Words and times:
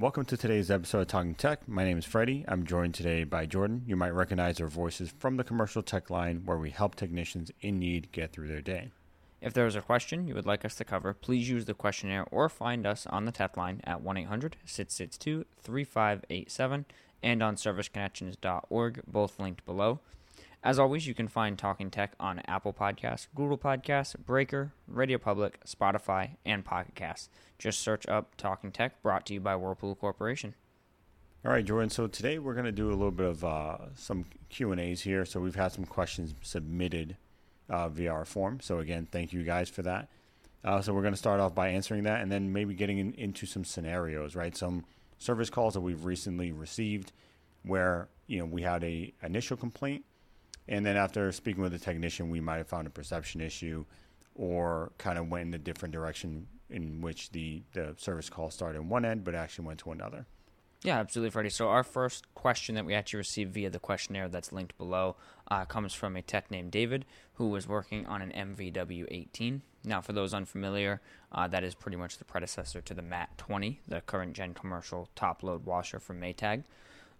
Welcome 0.00 0.26
to 0.26 0.36
today's 0.36 0.70
episode 0.70 1.00
of 1.00 1.06
Talking 1.08 1.34
Tech. 1.34 1.66
My 1.66 1.82
name 1.82 1.98
is 1.98 2.04
Freddy. 2.04 2.44
I'm 2.46 2.64
joined 2.64 2.94
today 2.94 3.24
by 3.24 3.46
Jordan. 3.46 3.82
You 3.84 3.96
might 3.96 4.14
recognize 4.14 4.60
our 4.60 4.68
voices 4.68 5.12
from 5.18 5.36
the 5.36 5.42
commercial 5.42 5.82
tech 5.82 6.08
line 6.08 6.42
where 6.44 6.56
we 6.56 6.70
help 6.70 6.94
technicians 6.94 7.50
in 7.62 7.80
need 7.80 8.12
get 8.12 8.30
through 8.30 8.46
their 8.46 8.60
day. 8.60 8.92
If 9.40 9.54
there 9.54 9.66
is 9.66 9.74
a 9.74 9.80
question 9.80 10.28
you 10.28 10.36
would 10.36 10.46
like 10.46 10.64
us 10.64 10.76
to 10.76 10.84
cover, 10.84 11.12
please 11.14 11.50
use 11.50 11.64
the 11.64 11.74
questionnaire 11.74 12.28
or 12.30 12.48
find 12.48 12.86
us 12.86 13.08
on 13.08 13.24
the 13.24 13.32
tech 13.32 13.56
line 13.56 13.80
at 13.82 14.00
1 14.00 14.16
800 14.18 14.58
662 14.64 15.44
3587 15.60 16.86
and 17.20 17.42
on 17.42 17.56
serviceconnections.org, 17.56 19.02
both 19.04 19.40
linked 19.40 19.66
below. 19.66 19.98
As 20.62 20.78
always, 20.78 21.06
you 21.06 21.14
can 21.14 21.28
find 21.28 21.56
Talking 21.56 21.88
Tech 21.88 22.14
on 22.18 22.40
Apple 22.40 22.72
Podcasts, 22.72 23.28
Google 23.34 23.58
Podcasts, 23.58 24.18
Breaker, 24.18 24.72
Radio 24.88 25.16
Public, 25.16 25.64
Spotify, 25.64 26.30
and 26.44 26.64
Pocket 26.64 26.96
Casts. 26.96 27.28
Just 27.58 27.80
search 27.80 28.08
up 28.08 28.36
Talking 28.36 28.72
Tech, 28.72 29.00
brought 29.00 29.24
to 29.26 29.34
you 29.34 29.40
by 29.40 29.54
Whirlpool 29.54 29.94
Corporation. 29.94 30.54
All 31.44 31.52
right, 31.52 31.64
Jordan. 31.64 31.90
So 31.90 32.08
today 32.08 32.40
we're 32.40 32.54
going 32.54 32.66
to 32.66 32.72
do 32.72 32.88
a 32.88 32.90
little 32.90 33.12
bit 33.12 33.26
of 33.26 33.44
uh, 33.44 33.76
some 33.94 34.24
Q 34.48 34.72
and 34.72 34.80
A's 34.80 35.02
here. 35.02 35.24
So 35.24 35.38
we've 35.38 35.54
had 35.54 35.70
some 35.70 35.84
questions 35.84 36.34
submitted 36.42 37.16
uh, 37.68 37.88
via 37.88 38.12
our 38.12 38.24
form. 38.24 38.58
So 38.60 38.80
again, 38.80 39.06
thank 39.10 39.32
you 39.32 39.44
guys 39.44 39.68
for 39.68 39.82
that. 39.82 40.08
Uh, 40.64 40.82
so 40.82 40.92
we're 40.92 41.02
going 41.02 41.14
to 41.14 41.18
start 41.18 41.38
off 41.38 41.54
by 41.54 41.68
answering 41.68 42.02
that, 42.02 42.20
and 42.20 42.32
then 42.32 42.52
maybe 42.52 42.74
getting 42.74 42.98
in, 42.98 43.12
into 43.14 43.46
some 43.46 43.64
scenarios, 43.64 44.34
right? 44.34 44.56
Some 44.56 44.84
service 45.18 45.50
calls 45.50 45.74
that 45.74 45.80
we've 45.80 46.04
recently 46.04 46.50
received, 46.50 47.12
where 47.62 48.08
you 48.26 48.40
know 48.40 48.44
we 48.44 48.62
had 48.62 48.82
a 48.82 49.14
initial 49.22 49.56
complaint, 49.56 50.04
and 50.68 50.84
then 50.84 50.96
after 50.96 51.32
speaking 51.32 51.62
with 51.62 51.72
the 51.72 51.78
technician, 51.78 52.30
we 52.30 52.40
might 52.40 52.58
have 52.58 52.68
found 52.68 52.86
a 52.86 52.90
perception 52.90 53.40
issue, 53.40 53.84
or 54.34 54.92
kind 54.98 55.18
of 55.18 55.28
went 55.28 55.48
in 55.48 55.54
a 55.54 55.58
different 55.58 55.92
direction 55.92 56.46
in 56.70 57.00
which 57.00 57.30
the, 57.32 57.62
the 57.72 57.94
service 57.96 58.28
call 58.28 58.50
started 58.50 58.78
in 58.78 58.88
one 58.88 59.04
end 59.04 59.24
but 59.24 59.34
actually 59.34 59.66
went 59.66 59.80
to 59.80 59.90
another. 59.90 60.26
Yeah, 60.84 60.98
absolutely, 60.98 61.30
Freddy. 61.30 61.48
So 61.48 61.68
our 61.68 61.82
first 61.82 62.32
question 62.34 62.76
that 62.76 62.84
we 62.84 62.94
actually 62.94 63.18
received 63.18 63.52
via 63.52 63.68
the 63.68 63.80
questionnaire 63.80 64.28
that's 64.28 64.52
linked 64.52 64.78
below 64.78 65.16
uh, 65.50 65.64
comes 65.64 65.92
from 65.92 66.16
a 66.16 66.22
tech 66.22 66.52
named 66.52 66.70
David 66.70 67.04
who 67.34 67.48
was 67.48 67.66
working 67.66 68.06
on 68.06 68.22
an 68.22 68.30
MVW18. 68.30 69.60
Now, 69.84 70.00
for 70.00 70.12
those 70.12 70.32
unfamiliar, 70.32 71.00
uh, 71.32 71.48
that 71.48 71.64
is 71.64 71.74
pretty 71.74 71.96
much 71.96 72.18
the 72.18 72.24
predecessor 72.24 72.80
to 72.80 72.94
the 72.94 73.02
MAT 73.02 73.36
20, 73.38 73.80
the 73.88 74.02
current 74.02 74.34
gen 74.34 74.54
commercial 74.54 75.08
top 75.16 75.42
load 75.42 75.64
washer 75.64 75.98
from 75.98 76.20
Maytag. 76.20 76.62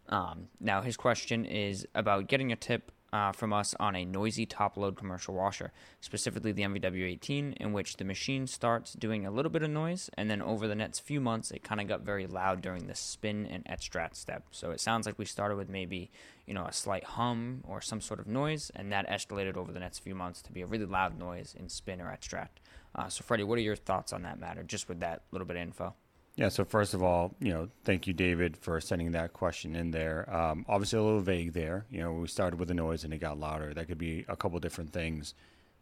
Um, 0.08 0.48
now, 0.60 0.80
his 0.82 0.96
question 0.96 1.44
is 1.44 1.84
about 1.96 2.28
getting 2.28 2.52
a 2.52 2.56
tip 2.56 2.92
uh, 3.12 3.32
from 3.32 3.52
us 3.52 3.74
on 3.80 3.96
a 3.96 4.04
noisy 4.04 4.46
top 4.46 4.76
load 4.76 4.96
commercial 4.96 5.34
washer, 5.34 5.72
specifically 6.00 6.52
the 6.52 6.62
MVW18, 6.62 7.56
in 7.56 7.72
which 7.72 7.96
the 7.96 8.04
machine 8.04 8.46
starts 8.46 8.92
doing 8.92 9.26
a 9.26 9.30
little 9.30 9.50
bit 9.50 9.62
of 9.62 9.70
noise, 9.70 10.10
and 10.14 10.30
then 10.30 10.42
over 10.42 10.68
the 10.68 10.74
next 10.74 11.00
few 11.00 11.20
months, 11.20 11.50
it 11.50 11.62
kind 11.62 11.80
of 11.80 11.88
got 11.88 12.02
very 12.02 12.26
loud 12.26 12.60
during 12.60 12.86
the 12.86 12.94
spin 12.94 13.46
and 13.46 13.62
extract 13.66 14.16
step. 14.16 14.44
So 14.50 14.70
it 14.70 14.80
sounds 14.80 15.06
like 15.06 15.18
we 15.18 15.24
started 15.24 15.56
with 15.56 15.68
maybe 15.68 16.10
you 16.46 16.54
know 16.54 16.64
a 16.64 16.72
slight 16.72 17.04
hum 17.04 17.62
or 17.66 17.80
some 17.80 18.00
sort 18.00 18.20
of 18.20 18.26
noise, 18.26 18.70
and 18.74 18.92
that 18.92 19.08
escalated 19.08 19.56
over 19.56 19.72
the 19.72 19.80
next 19.80 20.00
few 20.00 20.14
months 20.14 20.42
to 20.42 20.52
be 20.52 20.62
a 20.62 20.66
really 20.66 20.86
loud 20.86 21.18
noise 21.18 21.54
in 21.58 21.68
spin 21.68 22.00
or 22.00 22.10
extract. 22.10 22.60
Uh, 22.94 23.08
so 23.08 23.22
Freddy, 23.22 23.44
what 23.44 23.58
are 23.58 23.62
your 23.62 23.76
thoughts 23.76 24.12
on 24.12 24.22
that 24.22 24.40
matter, 24.40 24.62
just 24.62 24.88
with 24.88 25.00
that 25.00 25.22
little 25.30 25.46
bit 25.46 25.56
of 25.56 25.62
info? 25.62 25.94
Yeah. 26.38 26.50
So 26.50 26.64
first 26.64 26.94
of 26.94 27.02
all, 27.02 27.34
you 27.40 27.52
know, 27.52 27.68
thank 27.82 28.06
you, 28.06 28.12
David, 28.12 28.56
for 28.56 28.80
sending 28.80 29.10
that 29.10 29.32
question 29.32 29.74
in 29.74 29.90
there. 29.90 30.32
Um, 30.32 30.64
obviously, 30.68 31.00
a 31.00 31.02
little 31.02 31.20
vague 31.20 31.52
there. 31.52 31.84
You 31.90 32.00
know, 32.00 32.12
we 32.12 32.28
started 32.28 32.60
with 32.60 32.70
a 32.70 32.74
noise 32.74 33.02
and 33.02 33.12
it 33.12 33.18
got 33.18 33.40
louder. 33.40 33.74
That 33.74 33.88
could 33.88 33.98
be 33.98 34.24
a 34.28 34.36
couple 34.36 34.60
different 34.60 34.92
things. 34.92 35.34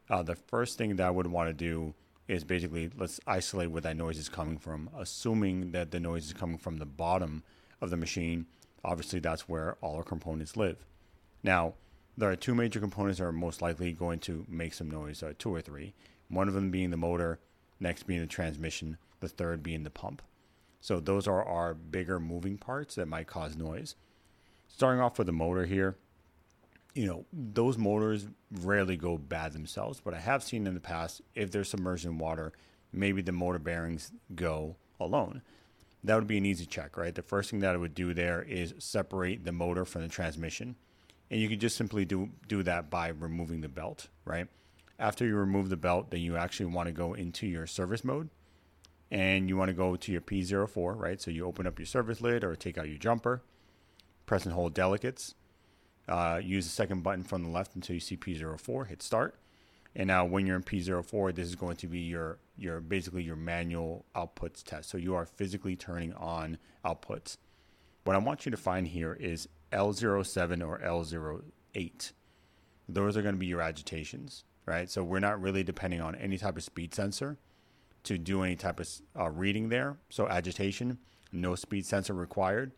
Uh, 0.09 0.23
the 0.23 0.35
first 0.35 0.79
thing 0.79 0.97
that 0.97 1.07
I 1.07 1.11
would 1.11 1.27
want 1.27 1.51
to 1.51 1.53
do 1.53 1.93
is 2.27 2.43
basically 2.43 2.91
let's 2.97 3.21
isolate 3.27 3.71
where 3.71 3.83
that 3.83 3.99
noise 3.99 4.17
is 4.17 4.31
coming 4.31 4.57
from, 4.57 4.89
assuming 4.97 5.73
that 5.73 5.91
the 5.91 6.01
noise 6.01 6.25
is 6.25 6.33
coming 6.33 6.57
from 6.57 6.79
the 6.79 6.87
bottom 6.87 7.43
of 7.83 7.91
the 7.91 7.99
machine. 7.99 8.47
Obviously, 8.83 9.21
that's 9.21 9.47
where 9.47 9.77
all 9.83 9.97
our 9.97 10.03
components 10.03 10.57
live. 10.57 10.87
Now, 11.43 11.75
there 12.17 12.31
are 12.31 12.37
two 12.37 12.55
major 12.55 12.81
components 12.81 13.19
that 13.19 13.27
are 13.27 13.33
most 13.33 13.61
likely 13.61 13.93
going 13.93 14.21
to 14.21 14.47
make 14.49 14.73
some 14.73 14.91
noise, 14.91 15.23
uh, 15.23 15.35
two 15.39 15.55
or 15.55 15.61
three. 15.61 15.93
One 16.31 16.49
of 16.49 16.55
them 16.55 16.71
being 16.71 16.89
the 16.89 16.97
motor, 16.97 17.41
next 17.79 18.05
being 18.05 18.21
the 18.21 18.27
transmission, 18.27 18.97
the 19.21 19.29
third 19.29 19.63
being 19.63 19.83
the 19.83 19.91
pump. 19.91 20.23
So 20.87 21.01
those 21.01 21.27
are 21.27 21.45
our 21.45 21.75
bigger 21.75 22.21
moving 22.21 22.59
parts 22.59 22.95
that 22.95 23.09
might 23.09 23.27
cause 23.27 23.57
noise. 23.57 23.97
Starting 24.69 25.01
off 25.01 25.19
with 25.19 25.27
the 25.27 25.33
motor 25.33 25.65
here, 25.65 25.97
you 26.95 27.07
know, 27.07 27.25
those 27.33 27.77
motors 27.77 28.29
rarely 28.53 28.97
go 28.97 29.19
bad 29.19 29.53
themselves, 29.53 30.01
but 30.01 30.15
I 30.15 30.21
have 30.21 30.45
seen 30.45 30.65
in 30.65 30.75
the 30.75 30.81
past 30.81 31.23
if 31.35 31.51
they're 31.51 31.65
submerged 31.65 32.05
in 32.05 32.19
water, 32.19 32.53
maybe 32.93 33.21
the 33.21 33.33
motor 33.33 33.59
bearings 33.59 34.13
go 34.37 34.77
alone. 35.01 35.43
That 36.05 36.15
would 36.15 36.29
be 36.29 36.39
an 36.39 36.47
easy 36.47 36.67
check, 36.67 36.97
right? 36.97 37.13
The 37.13 37.21
first 37.21 37.51
thing 37.51 37.59
that 37.59 37.75
I 37.75 37.79
would 37.79 37.97
do 37.97 38.15
there 38.15 38.43
is 38.43 38.73
separate 38.79 39.45
the 39.45 39.51
motor 39.51 39.85
from 39.85 40.03
the 40.03 40.09
transmission. 40.09 40.77
And 41.33 41.41
you 41.41 41.49
can 41.49 41.59
just 41.59 41.77
simply 41.77 42.05
do 42.05 42.31
do 42.47 42.63
that 42.63 42.91
by 42.91 43.09
removing 43.09 43.61
the 43.61 43.69
belt, 43.69 44.07
right? 44.25 44.47
After 45.01 45.27
you 45.27 45.35
remove 45.35 45.69
the 45.69 45.77
belt, 45.77 46.13
then 46.13 46.21
you 46.21 46.37
actually 46.37 46.67
want 46.67 46.87
to 46.87 46.93
go 46.93 47.15
into 47.15 47.49
your 47.49 47.67
service 47.67 48.05
mode 48.05 48.31
and 49.11 49.49
you 49.49 49.57
want 49.57 49.69
to 49.69 49.75
go 49.75 49.97
to 49.97 50.13
your 50.13 50.21
P04, 50.21 50.99
right? 50.99 51.21
So 51.21 51.31
you 51.31 51.47
open 51.47 51.67
up 51.67 51.79
your 51.79 51.87
service 51.87 52.21
lid 52.21 52.43
or 52.43 52.57
take 52.57 52.77
out 52.77 52.89
your 52.89 52.99
jumper, 52.99 53.43
press 54.27 54.45
and 54.45 54.55
hold 54.55 54.75
delegates. 54.75 55.35
Uh, 56.09 56.41
use 56.43 56.65
the 56.65 56.71
second 56.71 57.03
button 57.03 57.25
from 57.25 57.43
the 57.43 57.49
left 57.49 57.75
until 57.75 57.95
you 57.95 58.01
see 58.01 58.17
P04, 58.17 58.89
hit 58.89 59.03
start. 59.03 59.39
And 59.95 60.09
now 60.09 60.25
when 60.25 60.47
you're 60.47 60.57
in 60.57 60.63
P04, 60.63 61.35
this 61.35 61.49
is 61.49 61.55
going 61.55 61.77
to 61.77 61.87
be 61.87 62.01
your, 62.01 62.39
your 62.57 62.81
basically 62.81 63.23
your 63.23 63.37
manual 63.37 64.05
outputs 64.15 64.63
test. 64.63 64.91
So 64.91 64.99
you 64.99 65.15
are 65.15 65.25
physically 65.25 65.75
turning 65.75 66.13
on 66.15 66.59
outputs. 66.85 67.39
What 68.05 68.15
I 68.15 68.19
want 68.19 68.45
you 68.45 68.51
to 68.51 68.57
find 68.57 68.87
here 68.87 69.15
is 69.15 69.49
L07 69.73 70.67
or 70.67 70.79
L08. 70.79 72.13
Those 72.89 73.17
are 73.17 73.23
going 73.23 73.35
to 73.35 73.39
be 73.39 73.47
your 73.47 73.63
agitations, 73.63 74.45
right? 74.65 74.89
So 74.89 75.03
we're 75.03 75.19
not 75.19 75.41
really 75.41 75.65
depending 75.65 76.01
on 76.01 76.15
any 76.15 76.39
type 76.39 76.57
of 76.57 76.63
speed 76.63 76.95
sensor 76.95 77.39
to 78.07 78.19
do 78.19 78.43
any 78.43 78.57
type 78.57 78.81
of 78.81 78.89
uh, 79.19 79.29
reading 79.31 79.69
there. 79.69 79.97
So 80.11 80.29
agitation, 80.29 80.99
no 81.33 81.55
speed 81.55 81.87
sensor 81.87 82.15
required. 82.15 82.73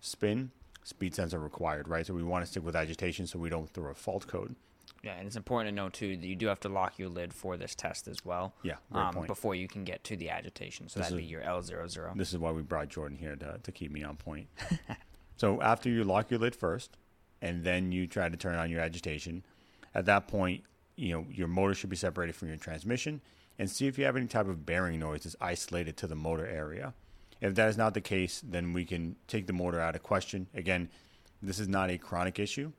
Spin, 0.00 0.50
speed 0.84 1.14
sensor 1.14 1.38
required, 1.38 1.88
right? 1.88 2.06
So 2.06 2.14
we 2.14 2.22
want 2.22 2.44
to 2.44 2.50
stick 2.50 2.64
with 2.64 2.76
agitation 2.76 3.26
so 3.26 3.38
we 3.38 3.48
don't 3.48 3.70
throw 3.70 3.90
a 3.90 3.94
fault 3.94 4.26
code. 4.26 4.54
Yeah, 5.02 5.14
and 5.18 5.26
it's 5.26 5.36
important 5.36 5.70
to 5.70 5.74
know 5.74 5.88
too 5.88 6.16
that 6.16 6.26
you 6.26 6.34
do 6.34 6.48
have 6.48 6.58
to 6.60 6.68
lock 6.68 6.98
your 6.98 7.08
lid 7.08 7.32
for 7.32 7.56
this 7.56 7.74
test 7.76 8.08
as 8.08 8.24
well. 8.24 8.54
Yeah, 8.62 8.76
um, 8.92 9.24
before 9.26 9.54
you 9.54 9.68
can 9.68 9.84
get 9.84 10.02
to 10.04 10.16
the 10.16 10.30
agitation. 10.30 10.88
So 10.88 10.98
this 10.98 11.08
that'd 11.10 11.22
is, 11.22 11.24
be 11.24 11.30
your 11.30 11.42
L00. 11.42 12.16
This 12.16 12.32
is 12.32 12.38
why 12.38 12.50
we 12.50 12.62
brought 12.62 12.88
Jordan 12.88 13.16
here 13.16 13.36
to, 13.36 13.60
to 13.62 13.72
keep 13.72 13.92
me 13.92 14.02
on 14.02 14.16
point. 14.16 14.48
so 15.36 15.62
after 15.62 15.88
you 15.88 16.02
lock 16.02 16.30
your 16.30 16.40
lid 16.40 16.56
first, 16.56 16.96
and 17.40 17.62
then 17.62 17.92
you 17.92 18.06
try 18.06 18.28
to 18.28 18.36
turn 18.36 18.56
on 18.56 18.70
your 18.70 18.80
agitation, 18.80 19.44
at 19.94 20.06
that 20.06 20.26
point, 20.26 20.64
you 20.96 21.12
know 21.12 21.26
your 21.30 21.48
motor 21.48 21.74
should 21.74 21.90
be 21.90 21.96
separated 21.96 22.34
from 22.34 22.48
your 22.48 22.56
transmission 22.56 23.20
and 23.58 23.70
see 23.70 23.86
if 23.86 23.98
you 23.98 24.04
have 24.04 24.16
any 24.16 24.26
type 24.26 24.48
of 24.48 24.66
bearing 24.66 24.98
noise 24.98 25.22
that's 25.22 25.36
isolated 25.40 25.96
to 25.98 26.06
the 26.06 26.14
motor 26.14 26.46
area. 26.46 26.94
If 27.40 27.54
that 27.54 27.68
is 27.68 27.76
not 27.76 27.94
the 27.94 28.00
case, 28.00 28.42
then 28.44 28.72
we 28.72 28.84
can 28.84 29.16
take 29.28 29.46
the 29.46 29.52
motor 29.52 29.80
out 29.80 29.94
of 29.94 30.02
question. 30.02 30.46
Again, 30.54 30.88
this 31.42 31.58
is 31.58 31.68
not 31.68 31.90
a 31.90 31.98
chronic 31.98 32.38
issue. 32.38 32.72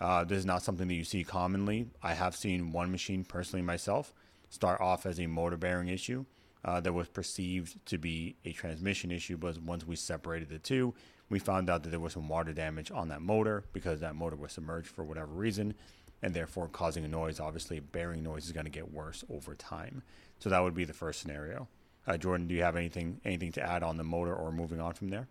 Uh, 0.00 0.24
this 0.24 0.38
is 0.38 0.46
not 0.46 0.62
something 0.62 0.88
that 0.88 0.94
you 0.94 1.04
see 1.04 1.24
commonly. 1.24 1.88
I 2.02 2.14
have 2.14 2.36
seen 2.36 2.72
one 2.72 2.90
machine 2.90 3.24
personally 3.24 3.62
myself 3.62 4.12
start 4.48 4.80
off 4.80 5.06
as 5.06 5.18
a 5.18 5.26
motor 5.26 5.56
bearing 5.56 5.88
issue 5.88 6.24
uh, 6.64 6.80
that 6.80 6.92
was 6.92 7.08
perceived 7.08 7.84
to 7.86 7.98
be 7.98 8.36
a 8.44 8.52
transmission 8.52 9.10
issue, 9.10 9.36
but 9.36 9.58
once 9.58 9.86
we 9.86 9.96
separated 9.96 10.48
the 10.48 10.58
two, 10.58 10.94
we 11.28 11.38
found 11.38 11.70
out 11.70 11.82
that 11.82 11.90
there 11.90 12.00
was 12.00 12.12
some 12.12 12.28
water 12.28 12.52
damage 12.52 12.90
on 12.90 13.08
that 13.08 13.22
motor 13.22 13.64
because 13.72 14.00
that 14.00 14.14
motor 14.14 14.36
was 14.36 14.52
submerged 14.52 14.88
for 14.88 15.04
whatever 15.04 15.32
reason 15.32 15.74
and 16.24 16.32
therefore 16.32 16.68
causing 16.68 17.04
a 17.04 17.08
noise. 17.08 17.38
Obviously, 17.38 17.78
bearing 17.80 18.22
noise 18.22 18.46
is 18.46 18.52
going 18.52 18.64
to 18.64 18.70
get 18.70 18.90
worse 18.90 19.22
over 19.30 19.54
time. 19.54 20.02
So 20.38 20.48
that 20.48 20.62
would 20.62 20.74
be 20.74 20.84
the 20.84 20.94
first 20.94 21.20
scenario. 21.20 21.68
Uh, 22.06 22.16
Jordan, 22.16 22.48
do 22.48 22.54
you 22.54 22.62
have 22.62 22.76
anything 22.76 23.20
anything 23.24 23.52
to 23.52 23.62
add 23.62 23.82
on 23.82 23.98
the 23.98 24.04
motor 24.04 24.34
or 24.34 24.50
moving 24.50 24.80
on 24.80 24.94
from 24.94 25.10
there? 25.10 25.28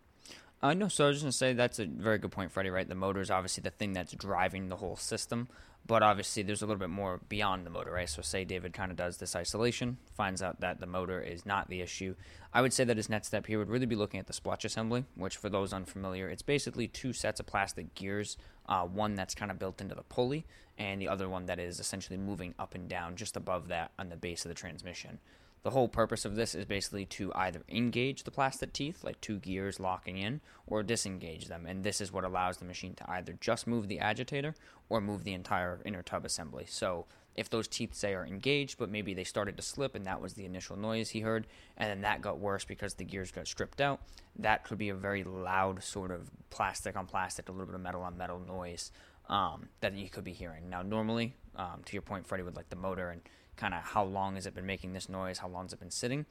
Uh, 0.62 0.74
no, 0.74 0.88
so 0.88 1.06
I 1.06 1.08
was 1.08 1.18
just 1.18 1.24
going 1.24 1.32
to 1.32 1.38
say 1.38 1.54
that's 1.54 1.80
a 1.80 1.86
very 1.86 2.20
good 2.20 2.32
point, 2.32 2.52
Freddy, 2.52 2.70
right? 2.70 2.88
The 2.88 2.96
motor 2.96 3.20
is 3.20 3.30
obviously 3.30 3.64
the 3.64 3.70
thing 3.70 3.92
that's 3.92 4.14
driving 4.14 4.70
the 4.70 4.78
whole 4.78 4.96
system, 4.96 5.50
but 5.86 6.02
obviously 6.02 6.42
there's 6.42 6.62
a 6.62 6.66
little 6.66 6.80
bit 6.80 6.90
more 6.90 7.20
beyond 7.28 7.66
the 7.66 7.70
motor, 7.70 7.92
right? 7.92 8.08
So, 8.08 8.22
say 8.22 8.46
David 8.46 8.72
kind 8.72 8.90
of 8.90 8.96
does 8.96 9.18
this 9.18 9.36
isolation, 9.36 9.98
finds 10.16 10.42
out 10.42 10.62
that 10.62 10.80
the 10.80 10.86
motor 10.86 11.20
is 11.20 11.46
not 11.46 11.70
the 11.70 11.82
issue. 11.82 12.16
I 12.54 12.62
would 12.62 12.72
say 12.72 12.86
that 12.86 12.96
his 12.96 13.10
next 13.10 13.28
step 13.28 13.46
here 13.46 13.60
would 13.60 13.68
really 13.68 13.88
be 13.88 13.98
looking 13.98 14.22
at 14.22 14.28
the 14.28 14.34
splutch 14.34 14.64
assembly, 14.64 15.04
which, 15.16 15.36
for 15.36 15.50
those 15.50 15.74
unfamiliar, 15.74 16.30
it's 16.30 16.44
basically 16.44 16.88
two 16.88 17.12
sets 17.12 17.42
of 17.42 17.46
plastic 17.46 17.94
gears, 17.94 18.38
uh, 18.70 18.84
one 18.86 19.16
that's 19.16 19.36
kind 19.36 19.52
of 19.52 19.60
built 19.60 19.82
into 19.82 19.96
the 19.96 20.04
pulley, 20.04 20.46
and 20.78 21.02
the 21.02 21.08
other 21.08 21.30
one 21.30 21.46
that 21.46 21.60
is 21.60 21.80
essentially 21.80 22.18
moving 22.18 22.54
up 22.58 22.76
and 22.76 22.90
down 22.90 23.16
just 23.16 23.38
above 23.38 23.68
that 23.68 23.92
on 24.00 24.10
the 24.10 24.16
base 24.16 24.46
of 24.46 24.50
the 24.50 24.56
transmission. 24.56 25.20
The 25.64 25.70
whole 25.70 25.88
purpose 25.88 26.26
of 26.26 26.36
this 26.36 26.56
is 26.56 26.66
basically 26.66 27.06
to 27.06 27.32
either 27.36 27.62
engage 27.70 28.24
the 28.24 28.32
plastic 28.32 28.74
teeth, 28.74 29.02
like 29.02 29.22
two 29.22 29.40
gears 29.40 29.80
locking 29.80 30.18
in, 30.18 30.42
or 30.68 30.84
disengage 30.84 31.48
them. 31.48 31.66
And 31.66 31.84
this 31.84 32.02
is 32.02 32.12
what 32.12 32.26
allows 32.26 32.58
the 32.58 32.66
machine 32.66 32.96
to 32.96 33.10
either 33.10 33.38
just 33.40 33.66
move 33.66 33.88
the 33.88 34.00
agitator 34.00 34.56
or 34.90 35.00
move 35.00 35.24
the 35.24 35.34
entire 35.34 35.80
inner 35.86 36.04
tub 36.04 36.26
assembly. 36.26 36.66
So 36.68 37.06
if 37.36 37.50
those 37.50 37.70
teeth 37.70 37.96
say 37.96 38.14
are 38.14 38.26
engaged, 38.26 38.78
but 38.78 38.92
maybe 38.92 39.14
they 39.14 39.24
started 39.24 39.56
to 39.56 39.64
slip 39.64 39.96
and 39.96 40.06
that 40.06 40.22
was 40.22 40.34
the 40.34 40.44
initial 40.44 40.76
noise 40.76 41.10
he 41.10 41.22
heard, 41.22 41.48
and 41.78 41.90
then 41.90 42.02
that 42.02 42.22
got 42.22 42.40
worse 42.40 42.66
because 42.66 42.96
the 42.96 43.06
gears 43.06 43.32
got 43.32 43.48
stripped 43.48 43.80
out, 43.80 44.02
that 44.38 44.66
could 44.66 44.78
be 44.78 44.90
a 44.90 44.96
very 44.96 45.24
loud 45.24 45.82
sort 45.82 46.12
of 46.12 46.30
plastic 46.50 46.98
on 46.98 47.06
plastic, 47.06 47.48
a 47.48 47.52
little 47.54 47.68
bit 47.68 47.76
of 47.76 47.82
metal 47.82 48.02
on 48.02 48.18
metal 48.18 48.40
noise 48.40 48.92
um, 49.30 49.70
that 49.82 49.94
you 49.94 50.10
could 50.10 50.24
be 50.24 50.34
hearing. 50.34 50.70
Now, 50.70 50.82
normally, 50.82 51.36
um, 51.56 51.82
to 51.86 51.94
your 51.94 52.02
point, 52.02 52.28
Freddy, 52.28 52.44
with 52.44 52.56
like 52.56 52.70
the 52.70 52.76
motor 52.76 53.10
and 53.10 53.22
kind 53.56 53.74
of 53.74 53.82
how 53.84 54.04
long 54.04 54.36
has 54.36 54.46
it 54.46 54.56
been 54.56 54.66
making 54.66 54.94
this 54.94 55.08
noise, 55.10 55.38
how 55.38 55.48
long 55.48 55.66
has 55.66 55.74
it 55.74 55.80
been 55.80 55.92
sitting. 55.92 56.26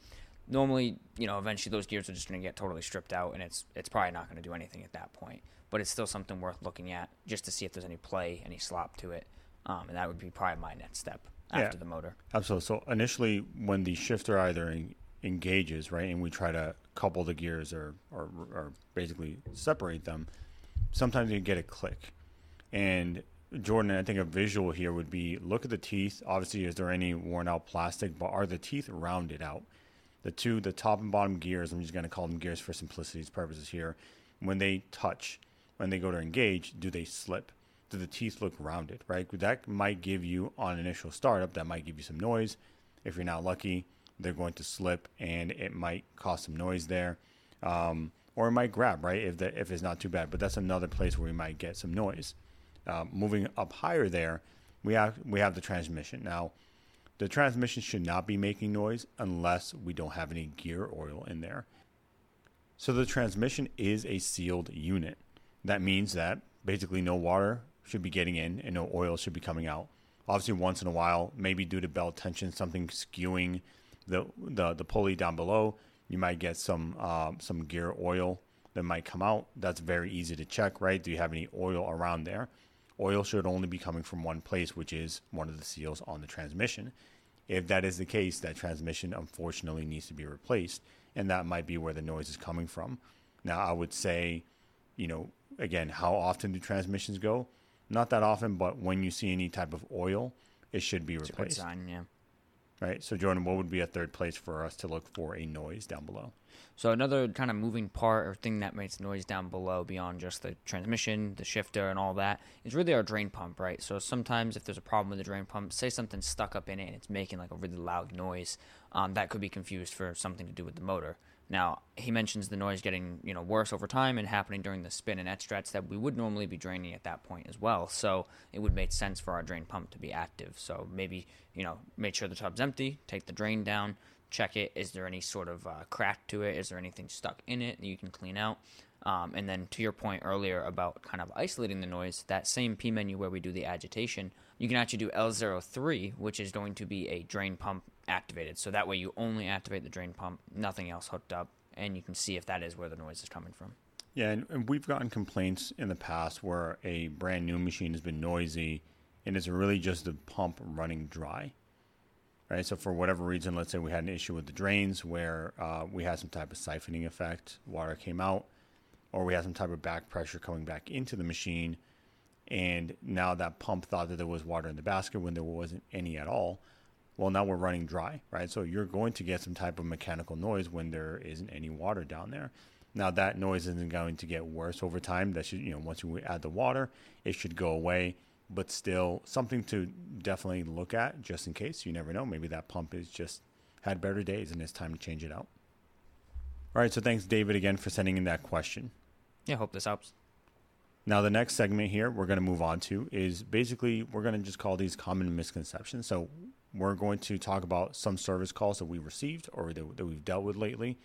Normally, 0.49 0.97
you 1.17 1.27
know, 1.27 1.39
eventually 1.39 1.71
those 1.71 1.87
gears 1.87 2.09
are 2.09 2.13
just 2.13 2.29
going 2.29 2.41
to 2.41 2.47
get 2.47 2.57
totally 2.57 2.83
stripped 2.83 3.13
out, 3.13 3.35
and 3.35 3.43
it's 3.43 3.65
it's 3.77 3.89
probably 3.89 4.11
not 4.11 4.29
going 4.29 4.43
to 4.43 4.47
do 4.47 4.55
anything 4.55 4.83
at 4.83 4.93
that 4.93 5.13
point. 5.13 5.41
But 5.71 5.81
it's 5.81 5.91
still 5.91 6.07
something 6.07 6.41
worth 6.41 6.59
looking 6.63 6.91
at 6.93 7.09
just 7.27 7.45
to 7.47 7.51
see 7.51 7.65
if 7.65 7.73
there's 7.73 7.85
any 7.85 7.97
play, 7.97 8.43
any 8.45 8.59
slop 8.59 8.97
to 8.99 9.13
it. 9.13 9.27
Um, 9.65 9.85
and 9.89 9.97
that 9.97 10.09
would 10.09 10.19
be 10.19 10.31
probably 10.31 10.61
my 10.61 10.75
next 10.75 10.99
step 10.99 11.21
after 11.53 11.77
Yeah. 11.77 11.79
the 11.79 11.85
motor. 11.85 12.17
Absolutely. 12.35 12.65
So 12.67 12.83
initially, 12.91 13.39
when 13.39 13.85
the 13.85 13.95
shifter 13.95 14.39
either 14.39 14.69
en- 14.69 14.95
engages, 15.23 15.93
right, 15.93 16.11
and 16.11 16.21
we 16.21 16.29
try 16.29 16.51
to 16.53 16.75
couple 16.97 17.23
the 17.25 17.33
gears 17.33 17.73
or, 17.73 17.95
or, 18.11 18.29
or 18.53 18.73
basically 18.95 19.39
separate 19.55 20.05
them, 20.05 20.27
sometimes 20.91 21.31
you 21.31 21.39
get 21.41 21.57
a 21.57 21.63
click. 21.63 22.13
And 22.73 23.23
Jordan, 23.61 23.91
I 23.91 24.03
think 24.03 24.19
a 24.19 24.25
visual 24.25 24.71
here 24.71 24.93
would 24.93 25.11
be 25.11 25.39
look 25.39 25.65
at 25.65 25.71
the 25.71 25.79
teeth. 25.79 26.23
Obviously, 26.27 26.65
is 26.65 26.75
there 26.75 26.91
any 26.91 27.13
worn 27.15 27.49
out 27.49 27.67
plastic, 27.67 28.19
but 28.19 28.27
are 28.27 28.47
the 28.47 28.59
teeth 28.59 28.89
rounded 28.89 29.43
out? 29.43 29.63
The 30.23 30.31
two, 30.31 30.61
the 30.61 30.73
top 30.73 31.01
and 31.01 31.13
bottom 31.13 31.35
gears, 31.35 31.73
I'm 31.73 31.81
just 31.81 31.93
going 31.93 32.05
to 32.05 32.09
call 32.09 32.29
them 32.29 32.39
gears 32.39 32.61
for 32.61 32.73
simplicity's 32.73 33.29
purposes 33.29 33.69
here. 33.69 33.97
When 34.41 34.59
they 34.59 34.85
touch, 34.91 35.41
when 35.77 35.91
they 35.91 35.99
go 35.99 36.11
to 36.11 36.19
engage, 36.19 36.75
do 36.79 36.91
they 36.91 37.05
slip? 37.05 37.53
Do 37.91 37.99
the 37.99 38.07
teeth 38.07 38.41
look 38.41 38.55
rounded, 38.59 39.05
right? 39.07 39.29
That 39.33 39.69
might 39.69 40.01
give 40.01 40.25
you, 40.25 40.53
on 40.57 40.79
initial 40.79 41.11
startup, 41.11 41.53
that 41.55 41.67
might 41.67 41.85
give 41.85 41.99
you 41.99 42.05
some 42.05 42.19
noise. 42.19 42.57
If 43.05 43.17
you're 43.17 43.25
not 43.25 43.45
lucky, 43.45 43.85
they're 44.19 44.33
going 44.33 44.55
to 44.55 44.65
slip 44.65 45.09
and 45.19 45.51
it 45.51 45.75
might 45.75 46.05
cause 46.17 46.45
some 46.45 46.57
noise 46.57 46.87
there. 46.87 47.19
Um, 47.63 48.13
or 48.35 48.49
it 48.49 48.53
might 48.53 48.73
grab, 48.73 49.05
right? 49.05 49.23
If, 49.23 49.39
the, 49.39 49.59
if 49.59 49.71
it's 49.71 49.83
not 49.83 50.01
too 50.01 50.09
bad. 50.09 50.31
But 50.31 50.41
that's 50.41 50.57
another 50.57 50.89
place 50.89 51.19
where 51.19 51.27
we 51.27 51.33
might 51.33 51.59
get 51.59 51.77
some 51.77 51.93
noise. 51.93 52.35
Uh, 52.87 53.05
moving 53.13 53.47
up 53.57 53.73
higher 53.73 54.09
there, 54.09 54.43
we 54.83 54.95
have, 54.95 55.19
we 55.25 55.41
have 55.41 55.55
the 55.55 55.61
transmission. 55.61 56.23
Now, 56.23 56.53
the 57.19 57.29
transmission 57.29 57.83
should 57.83 58.05
not 58.05 58.27
be 58.27 58.37
making 58.37 58.73
noise 58.73 59.07
unless 59.19 59.75
we 59.75 59.93
don't 59.93 60.15
have 60.15 60.33
any 60.33 60.47
gear 60.57 60.89
oil 60.93 61.25
in 61.29 61.41
there. 61.41 61.67
So 62.77 62.93
the 62.93 63.07
transmission 63.07 63.69
is 63.77 64.05
a 64.05 64.19
sealed 64.19 64.71
unit. 64.73 65.19
That 65.65 65.81
means 65.81 66.15
that 66.15 66.41
basically 66.65 67.01
no 67.01 67.15
water 67.15 67.61
should 67.85 68.03
be 68.03 68.11
getting 68.11 68.37
in 68.37 68.61
and 68.61 68.75
no 68.75 68.91
oil 68.93 69.17
should 69.17 69.33
be 69.33 69.41
coming 69.41 69.67
out. 69.67 69.87
Obviously, 70.29 70.55
once 70.55 70.83
in 70.83 70.89
a 70.89 70.93
while, 70.93 71.33
maybe 71.37 71.65
due 71.65 71.81
to 71.81 71.89
belt 71.89 72.17
tension, 72.17 72.53
something 72.53 72.89
skewing 72.89 73.61
the 74.09 74.27
the, 74.37 74.75
the 74.75 74.85
pulley 74.85 75.15
down 75.15 75.37
below, 75.37 75.77
you 76.09 76.19
might 76.19 76.39
get 76.39 76.57
some 76.57 76.97
um, 76.99 77.39
some 77.41 77.65
gear 77.67 77.95
oil 78.01 78.41
that 78.75 78.83
might 78.83 79.05
come 79.05 79.23
out. 79.23 79.47
That's 79.57 79.81
very 79.81 80.11
easy 80.11 80.35
to 80.37 80.45
check, 80.45 80.81
right? 80.81 81.03
Do 81.03 81.11
you 81.11 81.19
have 81.19 81.33
any 81.33 81.49
oil 81.57 81.89
around 81.89 82.25
there? 82.25 82.49
Oil 83.01 83.25
should 83.25 83.47
only 83.47 83.67
be 83.67 83.79
coming 83.79 84.03
from 84.03 84.23
one 84.23 84.41
place, 84.41 84.77
which 84.77 84.93
is 84.93 85.21
one 85.31 85.49
of 85.49 85.59
the 85.59 85.65
seals 85.65 86.03
on 86.07 86.21
the 86.21 86.27
transmission. 86.27 86.93
If 87.49 87.67
that 87.69 87.85
is 87.85 87.99
the 87.99 88.05
case, 88.05 88.41
that 88.41 88.57
transmission 88.57 89.13
unfortunately 89.13 89.85
needs 89.85 90.07
to 90.09 90.15
be 90.15 90.27
replaced, 90.27 90.83
and 91.17 91.31
that 91.31 91.47
might 91.47 91.67
be 91.67 91.79
where 91.79 91.95
the 91.95 92.03
noise 92.03 92.29
is 92.29 92.37
coming 92.37 92.67
from. 92.67 92.99
Now, 93.45 93.59
I 93.61 93.73
would 93.73 93.93
say, 93.93 94.45
you 94.97 95.09
know, 95.09 95.31
again, 95.59 95.89
how 95.89 96.15
often 96.15 96.53
do 96.53 96.59
transmissions 96.59 97.19
go? 97.19 97.49
Not 97.91 98.11
that 98.11 98.23
often, 98.23 98.57
but 98.57 98.79
when 98.79 99.03
you 99.03 99.11
see 99.11 99.33
any 99.33 99.49
type 99.49 99.75
of 99.75 99.85
oil, 99.93 100.33
it 100.73 100.83
should 100.83 101.05
be 101.05 101.15
It's 101.15 101.29
a 101.29 101.33
good 101.33 101.39
replaced, 101.41 101.59
sign, 101.59 101.89
yeah. 101.89 102.03
Right? 102.83 103.03
So, 103.03 103.17
Jordan, 103.17 103.45
what 103.45 103.57
would 103.57 103.71
be 103.71 103.81
a 103.81 103.87
third 103.87 104.13
place 104.13 104.37
for 104.37 104.65
us 104.65 104.75
to 104.77 104.89
look 104.89 105.07
for 105.15 105.37
a 105.37 105.47
noise 105.47 105.87
down 105.87 106.05
below? 106.05 106.33
So 106.75 106.91
another 106.91 107.29
kind 107.29 107.51
of 107.51 107.57
moving 107.57 107.89
part 107.89 108.27
or 108.27 108.35
thing 108.35 108.61
that 108.61 108.75
makes 108.75 108.99
noise 108.99 109.25
down 109.25 109.49
below 109.49 109.85
beyond 109.85 110.21
just 110.21 110.43
the 110.43 110.57
transmission, 110.65 111.35
the 111.37 111.45
shifter, 111.45 111.89
and 111.89 111.99
all 111.99 112.15
that 112.15 112.41
is 112.65 112.75
really 112.75 112.95
our 112.95 113.03
drain 113.03 113.31
pump, 113.31 113.61
right? 113.61 113.81
So 113.83 113.99
sometimes 113.99 114.57
if 114.57 114.65
there's 114.65 114.79
a 114.79 114.83
problem 114.83 115.11
with 115.11 115.19
the 115.19 115.25
drain 115.25 115.45
pump, 115.45 115.73
say 115.73 115.91
something's 115.91 116.27
stuck 116.27 116.57
up 116.57 116.69
in 116.69 116.81
it 116.81 116.87
and 116.87 116.95
it's 116.95 117.11
making 117.11 117.39
like 117.39 117.51
a 117.53 117.57
really 117.57 117.77
loud 117.77 118.13
noise, 118.13 118.59
um, 118.93 119.15
that 119.15 119.29
could 119.29 119.41
be 119.41 119.49
confused 119.49 119.95
for 119.95 120.15
something 120.15 120.47
to 120.47 120.53
do 120.53 120.65
with 120.65 120.75
the 120.75 120.83
motor. 120.83 121.17
Now 121.53 121.83
he 121.97 122.11
mentions 122.11 122.49
the 122.49 122.57
noise 122.57 122.81
getting 122.81 123.21
you 123.23 123.35
know 123.35 123.43
worse 123.43 123.75
over 123.75 123.87
time 123.87 124.17
and 124.17 124.27
happening 124.27 124.63
during 124.63 124.83
the 124.83 124.91
spin 124.91 125.19
and 125.19 125.29
extracts 125.29 125.73
that 125.73 125.87
we 125.87 125.99
would 125.99 126.17
normally 126.17 126.47
be 126.47 126.57
draining 126.57 126.95
at 126.95 127.05
that 127.05 127.25
point 127.25 127.47
as 127.47 127.61
well. 127.61 127.87
So 127.89 128.27
it 128.55 128.61
would 128.61 128.75
make 128.75 128.91
sense 128.91 129.21
for 129.21 129.35
our 129.35 129.43
drain 129.43 129.67
pump 129.67 129.91
to 129.91 129.99
be 129.99 130.13
active. 130.13 130.55
So 130.57 130.89
maybe 130.91 131.27
you 131.55 131.63
know 131.63 131.79
make 131.99 132.15
sure 132.15 132.27
the 132.27 132.35
tub's 132.35 132.61
empty, 132.61 132.99
take 133.07 133.27
the 133.27 133.35
drain 133.35 133.65
down, 133.65 133.99
check 134.31 134.57
it. 134.57 134.73
Is 134.75 134.93
there 134.93 135.07
any 135.07 135.21
sort 135.21 135.49
of 135.49 135.67
uh, 135.67 135.85
crack 135.91 136.27
to 136.29 136.41
it? 136.43 136.57
Is 136.57 136.71
there 136.71 136.79
anything 136.79 137.11
stuck 137.11 137.43
in 137.47 137.61
it 137.61 137.79
that 137.79 137.87
you 137.87 137.99
can 137.99 138.09
clean 138.09 138.39
out? 138.39 138.59
Um, 139.05 139.33
and 139.35 139.47
then 139.47 139.67
to 139.73 139.83
your 139.83 139.93
point 139.93 140.23
earlier 140.25 140.63
about 140.63 141.03
kind 141.03 141.21
of 141.21 141.31
isolating 141.37 141.81
the 141.81 141.87
noise, 141.87 142.25
that 142.29 142.47
same 142.47 142.77
P 142.77 142.91
menu 142.91 143.19
where 143.19 143.31
we 143.31 143.41
do 143.41 143.53
the 143.53 143.67
agitation, 143.67 144.33
you 144.57 144.69
can 144.69 144.77
actually 144.79 144.99
do 144.99 145.11
L03, 145.11 146.17
which 146.17 146.41
is 146.41 146.51
going 146.51 146.75
to 146.77 146.87
be 146.87 147.09
a 147.09 147.25
drain 147.25 147.57
pump 147.57 147.83
activated. 148.09 148.59
So 148.59 148.71
that 148.71 148.87
way 148.89 148.97
you 148.97 149.13
only 149.17 149.49
activate 149.49 149.83
the 149.83 149.89
drain 149.89 150.13
pump, 150.13 150.41
nothing 150.55 150.91
else 150.91 151.09
hooked 151.09 151.33
up, 151.33 151.49
and 151.75 151.97
you 151.97 152.03
can 152.03 152.15
see 152.15 152.37
if 152.37 152.47
that 152.47 152.63
is 152.63 152.77
where 152.77 152.89
the 152.89 152.97
noise 152.97 153.23
is 153.23 153.29
coming 153.29 153.53
from. 153.53 153.73
Yeah, 154.15 154.31
and, 154.31 154.47
and 154.51 154.69
we've 154.69 154.87
gotten 154.87 155.09
complaints 155.09 155.73
in 155.79 155.89
the 155.89 155.95
past 155.95 156.43
where 156.43 156.79
a 156.85 157.09
brand 157.09 157.47
new 157.47 157.59
machine 157.59 157.93
has 157.93 158.03
been 158.03 158.21
noisy 158.21 158.83
and 159.25 159.37
it's 159.37 159.49
really 159.49 159.79
just 159.79 160.05
the 160.05 160.15
pump 160.15 160.61
running 160.63 161.07
dry. 161.07 161.53
Right, 162.51 162.67
so 162.67 162.77
for 162.77 162.93
whatever 162.93 163.25
reason, 163.25 163.55
let's 163.55 163.73
say 163.73 163.79
we 163.79 163.91
had 163.91 164.05
an 164.05 164.11
issue 164.11 164.35
with 164.35 164.45
the 164.45 164.53
drains 164.53 165.07
where 165.07 165.55
uh, 165.59 165.87
we 165.91 166.05
had 166.05 166.19
some 166.19 166.29
type 166.29 166.53
of 166.53 166.59
siphoning 166.59 167.07
effect, 167.07 167.59
water 167.65 167.95
came 167.95 168.21
out, 168.21 168.45
or 169.11 169.25
we 169.25 169.33
had 169.33 169.45
some 169.45 169.55
type 169.55 169.71
of 169.71 169.81
back 169.81 170.11
pressure 170.11 170.39
coming 170.39 170.67
back 170.67 170.91
into 170.91 171.17
the 171.17 171.25
machine, 171.25 171.79
and 172.49 172.95
now 173.01 173.35
that 173.35 173.59
pump 173.59 173.87
thought 173.87 174.11
that 174.11 174.19
there 174.19 174.27
was 174.27 174.45
water 174.45 174.69
in 174.69 174.77
the 174.77 174.83
basket 174.83 175.21
when 175.21 175.33
there 175.33 175.43
wasn't 175.43 175.83
any 175.93 176.19
at 176.19 176.27
all. 176.27 176.61
Well, 177.17 177.31
now 177.31 177.45
we're 177.45 177.57
running 177.57 177.87
dry, 177.87 178.23
right? 178.31 178.51
So 178.51 178.63
you're 178.63 178.87
going 178.87 179.13
to 179.15 179.23
get 179.23 179.41
some 179.43 179.55
type 179.55 179.79
of 179.79 179.85
mechanical 179.85 180.37
noise 180.37 180.69
when 180.69 180.91
there 180.91 181.21
isn't 181.25 181.51
any 181.51 181.71
water 181.71 182.05
down 182.05 182.31
there. 182.31 182.51
Now 182.95 183.11
that 183.11 183.39
noise 183.39 183.67
isn't 183.67 183.91
going 183.91 184.17
to 184.17 184.27
get 184.27 184.45
worse 184.45 184.83
over 184.83 184.99
time. 185.01 185.33
That 185.33 185.47
should, 185.47 185.61
you 185.61 185.73
know, 185.73 185.79
once 185.79 186.03
you 186.03 186.21
add 186.21 186.43
the 186.43 186.49
water, 186.49 186.91
it 187.25 187.35
should 187.35 187.57
go 187.57 187.69
away. 187.69 188.17
But 188.51 188.71
still, 188.71 189.23
something 189.25 189.63
to 189.65 189.87
definitely 189.87 190.65
look 190.65 190.93
at 190.93 191.23
just 191.23 191.47
in 191.47 191.55
case. 191.55 191.87
You 191.87 191.93
never 191.93 192.13
know. 192.13 192.27
Maybe 192.27 192.49
that 192.49 192.69
pump 192.69 192.95
is 192.95 193.09
just 193.09 193.43
had 193.83 194.01
better 194.01 194.23
days 194.23 194.51
and 194.51 194.61
it's 194.61 194.73
time 194.73 194.93
to 194.93 194.99
change 194.99 195.25
it 195.25 195.33
out. 195.33 195.47
All 196.75 196.83
right. 196.83 196.93
So 196.93 197.01
thanks, 197.01 197.25
David, 197.25 197.57
again 197.57 197.77
for 197.77 197.91
sending 197.91 198.17
in 198.17 198.25
that 198.25 198.43
question. 198.43 198.91
Yeah, 199.47 199.57
hope 199.57 199.73
this 199.73 199.85
helps. 199.85 200.13
Now, 201.05 201.21
the 201.21 201.31
next 201.31 201.55
segment 201.55 201.91
here 201.91 202.11
we're 202.11 202.27
going 202.27 202.37
to 202.37 202.43
move 202.43 202.63
on 202.63 202.79
to 202.81 203.09
is 203.11 203.43
basically 203.43 204.05
we're 204.05 204.23
going 204.23 204.35
to 204.35 204.41
just 204.41 204.59
call 204.59 204.77
these 204.77 204.95
common 204.95 205.35
misconceptions. 205.35 206.07
So, 206.07 206.29
we're 206.75 206.95
going 206.95 207.19
to 207.21 207.39
talk 207.39 207.65
about 207.65 207.97
some 207.97 208.17
service 208.17 208.53
calls 208.53 208.79
that 208.79 208.87
we 208.87 208.99
received 208.99 209.49
or 209.53 209.73
that, 209.73 209.97
that 209.97 210.07
we've 210.07 210.25
dealt 210.25 210.45
with 210.45 210.57
lately 210.57 210.99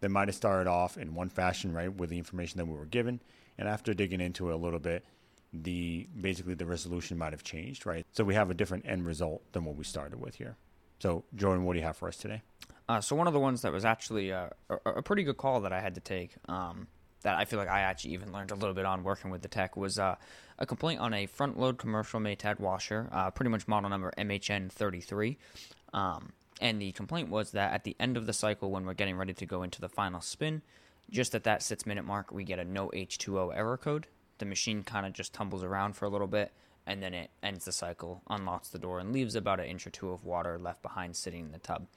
that 0.00 0.08
might 0.08 0.28
have 0.28 0.34
started 0.34 0.68
off 0.68 0.96
in 0.96 1.14
one 1.14 1.28
fashion, 1.28 1.72
right, 1.72 1.94
with 1.94 2.10
the 2.10 2.18
information 2.18 2.58
that 2.58 2.66
we 2.66 2.74
were 2.74 2.86
given. 2.86 3.20
And 3.56 3.68
after 3.68 3.94
digging 3.94 4.20
into 4.20 4.50
it 4.50 4.54
a 4.54 4.56
little 4.56 4.80
bit, 4.80 5.04
the 5.52 6.08
basically 6.20 6.54
the 6.54 6.66
resolution 6.66 7.18
might 7.18 7.32
have 7.32 7.44
changed, 7.44 7.86
right? 7.86 8.04
So, 8.12 8.24
we 8.24 8.34
have 8.34 8.50
a 8.50 8.54
different 8.54 8.86
end 8.86 9.06
result 9.06 9.42
than 9.52 9.64
what 9.64 9.76
we 9.76 9.84
started 9.84 10.20
with 10.20 10.36
here. 10.36 10.56
So, 10.98 11.24
Jordan, 11.34 11.64
what 11.64 11.74
do 11.74 11.80
you 11.80 11.84
have 11.84 11.96
for 11.96 12.08
us 12.08 12.16
today? 12.16 12.42
Uh, 12.88 13.00
so 13.00 13.16
one 13.16 13.26
of 13.26 13.32
the 13.32 13.40
ones 13.40 13.62
that 13.62 13.72
was 13.72 13.84
actually 13.84 14.32
uh, 14.32 14.48
a, 14.68 14.90
a 14.90 15.02
pretty 15.02 15.22
good 15.22 15.36
call 15.36 15.60
that 15.60 15.72
I 15.72 15.80
had 15.80 15.94
to 15.94 16.00
take, 16.00 16.34
um, 16.48 16.86
that 17.22 17.36
I 17.36 17.44
feel 17.44 17.58
like 17.58 17.68
I 17.68 17.80
actually 17.80 18.14
even 18.14 18.32
learned 18.32 18.50
a 18.50 18.54
little 18.54 18.74
bit 18.74 18.84
on 18.84 19.02
working 19.02 19.30
with 19.30 19.42
the 19.42 19.48
tech, 19.48 19.76
was 19.76 19.98
uh, 19.98 20.16
a 20.62 20.66
complaint 20.66 21.00
on 21.00 21.12
a 21.12 21.26
front 21.26 21.58
load 21.58 21.76
commercial 21.76 22.20
Maytag 22.20 22.60
washer, 22.60 23.08
uh, 23.10 23.30
pretty 23.32 23.50
much 23.50 23.66
model 23.66 23.90
number 23.90 24.12
MHN33. 24.16 25.36
Um, 25.92 26.32
and 26.60 26.80
the 26.80 26.92
complaint 26.92 27.28
was 27.28 27.50
that 27.50 27.72
at 27.72 27.82
the 27.82 27.96
end 27.98 28.16
of 28.16 28.26
the 28.26 28.32
cycle, 28.32 28.70
when 28.70 28.86
we're 28.86 28.94
getting 28.94 29.16
ready 29.16 29.34
to 29.34 29.44
go 29.44 29.64
into 29.64 29.80
the 29.80 29.88
final 29.88 30.20
spin, 30.20 30.62
just 31.10 31.34
at 31.34 31.42
that 31.44 31.64
six 31.64 31.84
minute 31.84 32.04
mark, 32.04 32.30
we 32.30 32.44
get 32.44 32.60
a 32.60 32.64
no 32.64 32.88
H2O 32.94 33.54
error 33.54 33.76
code. 33.76 34.06
The 34.38 34.44
machine 34.44 34.84
kind 34.84 35.04
of 35.04 35.12
just 35.12 35.34
tumbles 35.34 35.64
around 35.64 35.94
for 35.96 36.04
a 36.04 36.08
little 36.08 36.28
bit, 36.28 36.52
and 36.86 37.02
then 37.02 37.12
it 37.12 37.30
ends 37.42 37.64
the 37.64 37.72
cycle, 37.72 38.22
unlocks 38.30 38.68
the 38.68 38.78
door, 38.78 39.00
and 39.00 39.12
leaves 39.12 39.34
about 39.34 39.58
an 39.58 39.66
inch 39.66 39.84
or 39.84 39.90
two 39.90 40.10
of 40.10 40.24
water 40.24 40.60
left 40.60 40.80
behind 40.80 41.16
sitting 41.16 41.46
in 41.46 41.52
the 41.52 41.58
tub. 41.58 41.88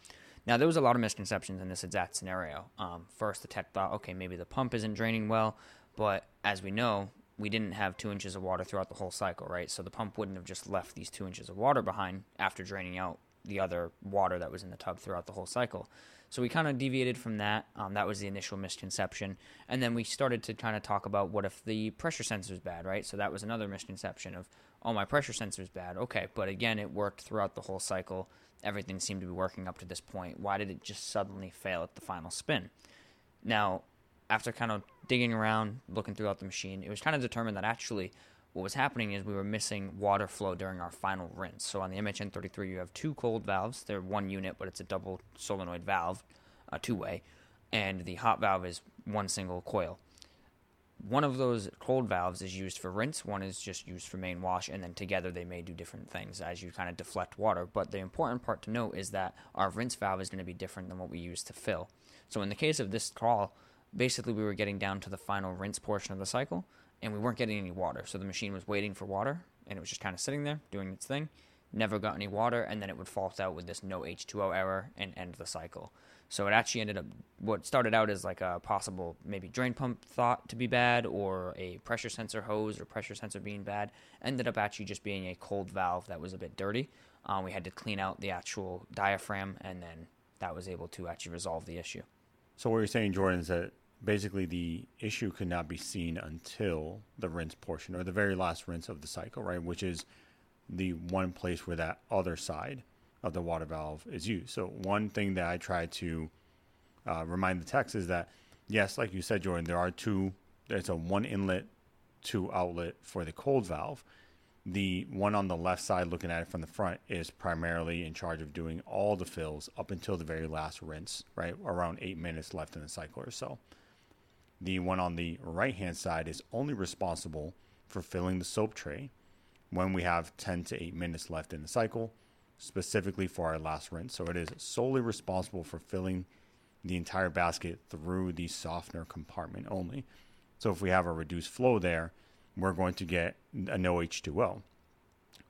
Now, 0.47 0.57
there 0.57 0.67
was 0.67 0.77
a 0.77 0.81
lot 0.81 0.95
of 0.95 1.01
misconceptions 1.01 1.61
in 1.61 1.69
this 1.69 1.83
exact 1.83 2.15
scenario. 2.15 2.65
Um, 2.79 3.05
first, 3.15 3.43
the 3.43 3.47
tech 3.47 3.73
thought, 3.73 3.93
okay, 3.93 4.15
maybe 4.15 4.35
the 4.35 4.45
pump 4.45 4.73
isn't 4.73 4.95
draining 4.95 5.27
well, 5.27 5.55
but 5.95 6.25
as 6.43 6.63
we 6.63 6.71
know, 6.71 7.09
we 7.37 7.49
didn't 7.49 7.73
have 7.73 7.97
two 7.97 8.11
inches 8.11 8.35
of 8.35 8.43
water 8.43 8.63
throughout 8.63 8.89
the 8.89 8.95
whole 8.95 9.11
cycle, 9.11 9.47
right? 9.47 9.69
So 9.69 9.83
the 9.83 9.89
pump 9.89 10.17
wouldn't 10.17 10.37
have 10.37 10.45
just 10.45 10.69
left 10.69 10.95
these 10.95 11.09
two 11.09 11.27
inches 11.27 11.49
of 11.49 11.57
water 11.57 11.81
behind 11.81 12.23
after 12.39 12.63
draining 12.63 12.97
out 12.97 13.19
the 13.43 13.59
other 13.59 13.91
water 14.03 14.39
that 14.39 14.51
was 14.51 14.63
in 14.63 14.71
the 14.71 14.77
tub 14.77 14.99
throughout 14.99 15.25
the 15.25 15.33
whole 15.33 15.45
cycle. 15.45 15.89
So 16.29 16.41
we 16.41 16.49
kind 16.49 16.67
of 16.67 16.77
deviated 16.77 17.17
from 17.17 17.37
that. 17.37 17.67
Um, 17.75 17.93
that 17.93 18.07
was 18.07 18.19
the 18.19 18.27
initial 18.27 18.57
misconception. 18.57 19.37
And 19.69 19.81
then 19.81 19.93
we 19.93 20.03
started 20.03 20.43
to 20.43 20.53
kind 20.53 20.75
of 20.75 20.81
talk 20.81 21.05
about 21.05 21.29
what 21.29 21.45
if 21.45 21.63
the 21.63 21.91
pressure 21.91 22.23
sensor 22.23 22.53
is 22.53 22.59
bad, 22.59 22.85
right? 22.85 23.05
So 23.05 23.17
that 23.17 23.31
was 23.31 23.43
another 23.43 23.67
misconception 23.67 24.35
of, 24.35 24.49
oh, 24.81 24.93
my 24.93 25.05
pressure 25.05 25.33
sensor 25.33 25.61
is 25.61 25.69
bad. 25.69 25.97
Okay, 25.97 26.27
but 26.33 26.49
again, 26.49 26.79
it 26.79 26.91
worked 26.91 27.21
throughout 27.21 27.55
the 27.55 27.61
whole 27.61 27.79
cycle. 27.79 28.29
Everything 28.63 28.99
seemed 28.99 29.21
to 29.21 29.27
be 29.27 29.33
working 29.33 29.67
up 29.67 29.77
to 29.79 29.85
this 29.85 30.01
point. 30.01 30.39
Why 30.39 30.57
did 30.57 30.71
it 30.71 30.83
just 30.83 31.09
suddenly 31.09 31.51
fail 31.51 31.83
at 31.83 31.95
the 31.95 32.01
final 32.01 32.31
spin? 32.31 32.69
Now, 33.43 33.83
after 34.29 34.51
kind 34.51 34.71
of 34.71 34.81
digging 35.07 35.33
around, 35.33 35.79
looking 35.89 36.15
throughout 36.15 36.39
the 36.39 36.45
machine, 36.45 36.83
it 36.83 36.89
was 36.89 37.01
kind 37.01 37.15
of 37.15 37.21
determined 37.21 37.57
that 37.57 37.63
actually 37.63 38.11
what 38.55 38.63
was 38.63 38.73
happening 38.73 39.11
is 39.11 39.25
we 39.25 39.33
were 39.33 39.43
missing 39.43 39.99
water 39.99 40.29
flow 40.29 40.55
during 40.55 40.79
our 40.79 40.89
final 40.89 41.29
rinse. 41.35 41.65
So 41.65 41.81
on 41.81 41.91
the 41.91 41.97
MHN33, 41.97 42.69
you 42.69 42.77
have 42.77 42.93
two 42.93 43.13
cold 43.15 43.45
valves. 43.45 43.83
They're 43.83 43.99
one 43.99 44.29
unit, 44.29 44.55
but 44.57 44.69
it's 44.69 44.79
a 44.79 44.85
double 44.85 45.19
solenoid 45.37 45.83
valve, 45.83 46.23
a 46.71 46.79
two 46.79 46.95
way, 46.95 47.21
and 47.73 48.05
the 48.05 48.15
hot 48.15 48.39
valve 48.39 48.65
is 48.65 48.81
one 49.03 49.27
single 49.27 49.61
coil. 49.61 49.99
One 51.05 51.25
of 51.25 51.37
those 51.37 51.69
cold 51.79 52.07
valves 52.07 52.41
is 52.41 52.57
used 52.57 52.79
for 52.79 52.89
rinse, 52.89 53.25
one 53.25 53.43
is 53.43 53.59
just 53.59 53.89
used 53.89 54.07
for 54.07 54.15
main 54.15 54.41
wash, 54.41 54.69
and 54.69 54.81
then 54.81 54.93
together 54.93 55.31
they 55.31 55.43
may 55.43 55.61
do 55.61 55.73
different 55.73 56.09
things 56.09 56.39
as 56.39 56.63
you 56.63 56.71
kind 56.71 56.89
of 56.89 56.95
deflect 56.95 57.37
water. 57.37 57.67
But 57.71 57.91
the 57.91 57.97
important 57.97 58.41
part 58.41 58.61
to 58.63 58.71
note 58.71 58.95
is 58.95 59.09
that 59.09 59.35
our 59.53 59.69
rinse 59.69 59.95
valve 59.95 60.21
is 60.21 60.29
going 60.29 60.39
to 60.39 60.45
be 60.45 60.53
different 60.53 60.87
than 60.87 60.97
what 60.97 61.09
we 61.09 61.19
use 61.19 61.43
to 61.43 61.53
fill. 61.53 61.89
So 62.29 62.41
in 62.41 62.47
the 62.47 62.55
case 62.55 62.79
of 62.79 62.91
this 62.91 63.09
crawl, 63.09 63.53
basically 63.95 64.33
we 64.33 64.43
were 64.43 64.53
getting 64.53 64.77
down 64.77 64.99
to 65.01 65.09
the 65.09 65.17
final 65.17 65.53
rinse 65.53 65.79
portion 65.79 66.13
of 66.13 66.19
the 66.19 66.25
cycle 66.25 66.65
and 67.01 67.13
we 67.13 67.19
weren't 67.19 67.37
getting 67.37 67.57
any 67.57 67.71
water. 67.71 68.03
So 68.05 68.17
the 68.17 68.25
machine 68.25 68.53
was 68.53 68.67
waiting 68.67 68.93
for 68.93 69.05
water, 69.05 69.43
and 69.67 69.77
it 69.77 69.79
was 69.79 69.89
just 69.89 70.01
kind 70.01 70.13
of 70.13 70.19
sitting 70.19 70.43
there 70.43 70.61
doing 70.71 70.91
its 70.91 71.05
thing. 71.05 71.29
Never 71.73 71.99
got 71.99 72.15
any 72.15 72.27
water, 72.27 72.63
and 72.63 72.81
then 72.81 72.89
it 72.89 72.97
would 72.97 73.07
fault 73.07 73.39
out 73.39 73.53
with 73.53 73.67
this 73.67 73.83
no 73.83 74.01
H2O 74.01 74.55
error 74.55 74.91
and 74.97 75.13
end 75.17 75.35
the 75.35 75.45
cycle. 75.45 75.91
So 76.29 76.47
it 76.47 76.51
actually 76.51 76.81
ended 76.81 76.97
up 76.97 77.05
what 77.37 77.65
started 77.65 77.93
out 77.93 78.09
as 78.09 78.23
like 78.23 78.41
a 78.41 78.59
possible 78.63 79.15
maybe 79.23 79.47
drain 79.47 79.73
pump 79.73 80.03
thought 80.03 80.47
to 80.49 80.55
be 80.55 80.65
bad 80.65 81.05
or 81.05 81.53
a 81.57 81.77
pressure 81.79 82.09
sensor 82.09 82.41
hose 82.41 82.79
or 82.79 82.85
pressure 82.85 83.13
sensor 83.13 83.39
being 83.39 83.61
bad 83.61 83.91
ended 84.23 84.47
up 84.47 84.57
actually 84.57 84.85
just 84.85 85.03
being 85.03 85.27
a 85.27 85.35
cold 85.35 85.69
valve 85.69 86.07
that 86.07 86.19
was 86.19 86.33
a 86.33 86.37
bit 86.37 86.57
dirty. 86.57 86.89
Um, 87.27 87.43
we 87.43 87.51
had 87.51 87.63
to 87.65 87.71
clean 87.71 87.99
out 87.99 88.21
the 88.21 88.31
actual 88.31 88.87
diaphragm, 88.93 89.57
and 89.61 89.81
then 89.83 90.07
that 90.39 90.55
was 90.55 90.67
able 90.67 90.87
to 90.89 91.07
actually 91.07 91.33
resolve 91.33 91.65
the 91.65 91.77
issue. 91.77 92.01
So 92.55 92.69
what 92.69 92.77
you're 92.77 92.87
saying, 92.87 93.13
Jordan, 93.13 93.39
is 93.39 93.47
that 93.47 93.71
basically 94.05 94.45
the 94.45 94.85
issue 94.99 95.31
could 95.31 95.47
not 95.47 95.67
be 95.67 95.77
seen 95.77 96.17
until 96.17 97.01
the 97.17 97.27
rinse 97.27 97.55
portion 97.55 97.95
or 97.95 98.03
the 98.03 98.11
very 98.11 98.35
last 98.35 98.67
rinse 98.67 98.87
of 98.87 99.01
the 99.01 99.07
cycle, 99.07 99.43
right? 99.43 99.61
Which 99.61 99.83
is 99.83 100.05
the 100.69 100.93
one 100.93 101.31
place 101.31 101.67
where 101.67 101.75
that 101.75 101.99
other 102.09 102.35
side 102.35 102.83
of 103.23 103.33
the 103.33 103.41
water 103.41 103.65
valve 103.65 104.05
is 104.11 104.27
used. 104.27 104.51
So 104.51 104.67
one 104.67 105.09
thing 105.09 105.33
that 105.33 105.47
I 105.47 105.57
try 105.57 105.87
to 105.87 106.29
uh, 107.07 107.25
remind 107.25 107.61
the 107.61 107.65
techs 107.65 107.95
is 107.95 108.07
that 108.07 108.29
yes, 108.67 108.97
like 108.97 109.13
you 109.13 109.21
said, 109.21 109.41
Jordan, 109.41 109.65
there 109.65 109.77
are 109.77 109.91
two. 109.91 110.33
There's 110.67 110.89
a 110.89 110.95
one 110.95 111.25
inlet, 111.25 111.65
two 112.23 112.51
outlet 112.53 112.95
for 113.01 113.25
the 113.25 113.31
cold 113.31 113.65
valve. 113.65 114.03
The 114.67 115.05
one 115.11 115.35
on 115.35 115.47
the 115.47 115.55
left 115.55 115.83
side, 115.83 116.07
looking 116.07 116.31
at 116.31 116.41
it 116.41 116.47
from 116.47 116.61
the 116.61 116.67
front, 116.67 116.99
is 117.07 117.29
primarily 117.29 118.03
in 118.03 118.15
charge 118.15 118.41
of 118.41 118.51
doing 118.51 118.81
all 118.87 119.15
the 119.15 119.25
fills 119.25 119.69
up 119.77 119.91
until 119.91 120.17
the 120.17 120.23
very 120.23 120.47
last 120.47 120.81
rinse, 120.81 121.23
right? 121.35 121.53
Around 121.63 121.99
eight 122.01 122.17
minutes 122.17 122.53
left 122.53 122.75
in 122.75 122.81
the 122.81 122.89
cycle 122.89 123.21
or 123.21 123.29
so. 123.29 123.59
The 124.61 124.79
one 124.79 124.99
on 124.99 125.15
the 125.15 125.37
right 125.41 125.75
hand 125.75 125.97
side 125.97 126.27
is 126.27 126.43
only 126.51 126.73
responsible 126.73 127.53
for 127.87 128.01
filling 128.01 128.39
the 128.39 128.45
soap 128.45 128.73
tray 128.73 129.11
when 129.69 129.93
we 129.93 130.03
have 130.03 130.35
10 130.37 130.63
to 130.65 130.81
8 130.81 130.95
minutes 130.95 131.29
left 131.29 131.53
in 131.53 131.61
the 131.61 131.67
cycle, 131.67 132.13
specifically 132.57 133.27
for 133.27 133.47
our 133.47 133.59
last 133.59 133.91
rinse. 133.91 134.15
So 134.15 134.25
it 134.25 134.37
is 134.37 134.49
solely 134.57 135.01
responsible 135.01 135.63
for 135.63 135.79
filling 135.79 136.25
the 136.83 136.95
entire 136.95 137.29
basket 137.29 137.79
through 137.89 138.33
the 138.33 138.47
softener 138.47 139.05
compartment 139.05 139.67
only. 139.69 140.05
So 140.59 140.71
if 140.71 140.81
we 140.81 140.89
have 140.89 141.05
a 141.05 141.11
reduced 141.11 141.49
flow 141.49 141.79
there, 141.79 142.13
we're 142.55 142.73
going 142.73 142.93
to 142.95 143.05
get 143.05 143.35
a 143.53 143.77
no 143.77 143.95
H2O. 143.95 144.61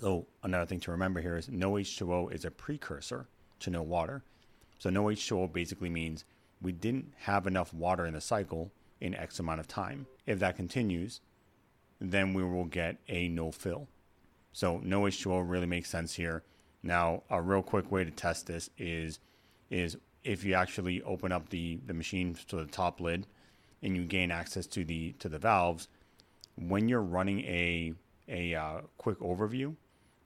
So 0.02 0.28
another 0.44 0.66
thing 0.66 0.80
to 0.82 0.92
remember 0.92 1.22
here 1.22 1.38
is 1.38 1.50
no 1.50 1.74
H2O 1.74 2.34
is 2.34 2.44
a 2.44 2.52
precursor 2.52 3.28
to 3.60 3.70
no 3.70 3.82
water. 3.82 4.24
So 4.80 4.90
no 4.90 5.06
H2O 5.06 5.54
basically 5.54 5.90
means 5.90 6.26
we 6.62 6.72
didn't 6.72 7.14
have 7.20 7.46
enough 7.46 7.74
water 7.74 8.06
in 8.06 8.14
the 8.14 8.22
cycle 8.22 8.72
in 9.02 9.16
X 9.16 9.40
amount 9.40 9.60
of 9.60 9.68
time. 9.68 10.08
If 10.26 10.40
that 10.40 10.56
continues, 10.56 11.22
then 12.00 12.34
we 12.34 12.44
will 12.44 12.66
get 12.66 12.98
a 13.08 13.28
no 13.28 13.52
fill. 13.52 13.88
So 14.52 14.80
no 14.84 15.02
H2O 15.02 15.50
really 15.50 15.66
makes 15.66 15.90
sense 15.90 16.14
here. 16.16 16.44
Now, 16.82 17.24
a 17.30 17.42
real 17.42 17.62
quick 17.62 17.92
way 17.92 18.04
to 18.04 18.12
test 18.12 18.48
this 18.48 18.70
is 18.78 19.20
is 19.70 19.98
if 20.24 20.44
you 20.44 20.54
actually 20.54 21.02
open 21.04 21.32
up 21.32 21.50
the, 21.50 21.80
the 21.86 21.94
machine 21.94 22.36
to 22.48 22.56
the 22.56 22.66
top 22.66 23.00
lid 23.02 23.28
and 23.82 23.96
you 23.96 24.06
gain 24.06 24.32
access 24.32 24.66
to 24.68 24.86
the 24.86 25.14
to 25.14 25.30
the 25.30 25.40
valves, 25.40 25.88
when 26.56 26.88
you're 26.88 27.02
running 27.02 27.42
a 27.42 27.94
a 28.28 28.56
uh, 28.56 28.82
quick 28.98 29.20
overview 29.20 29.76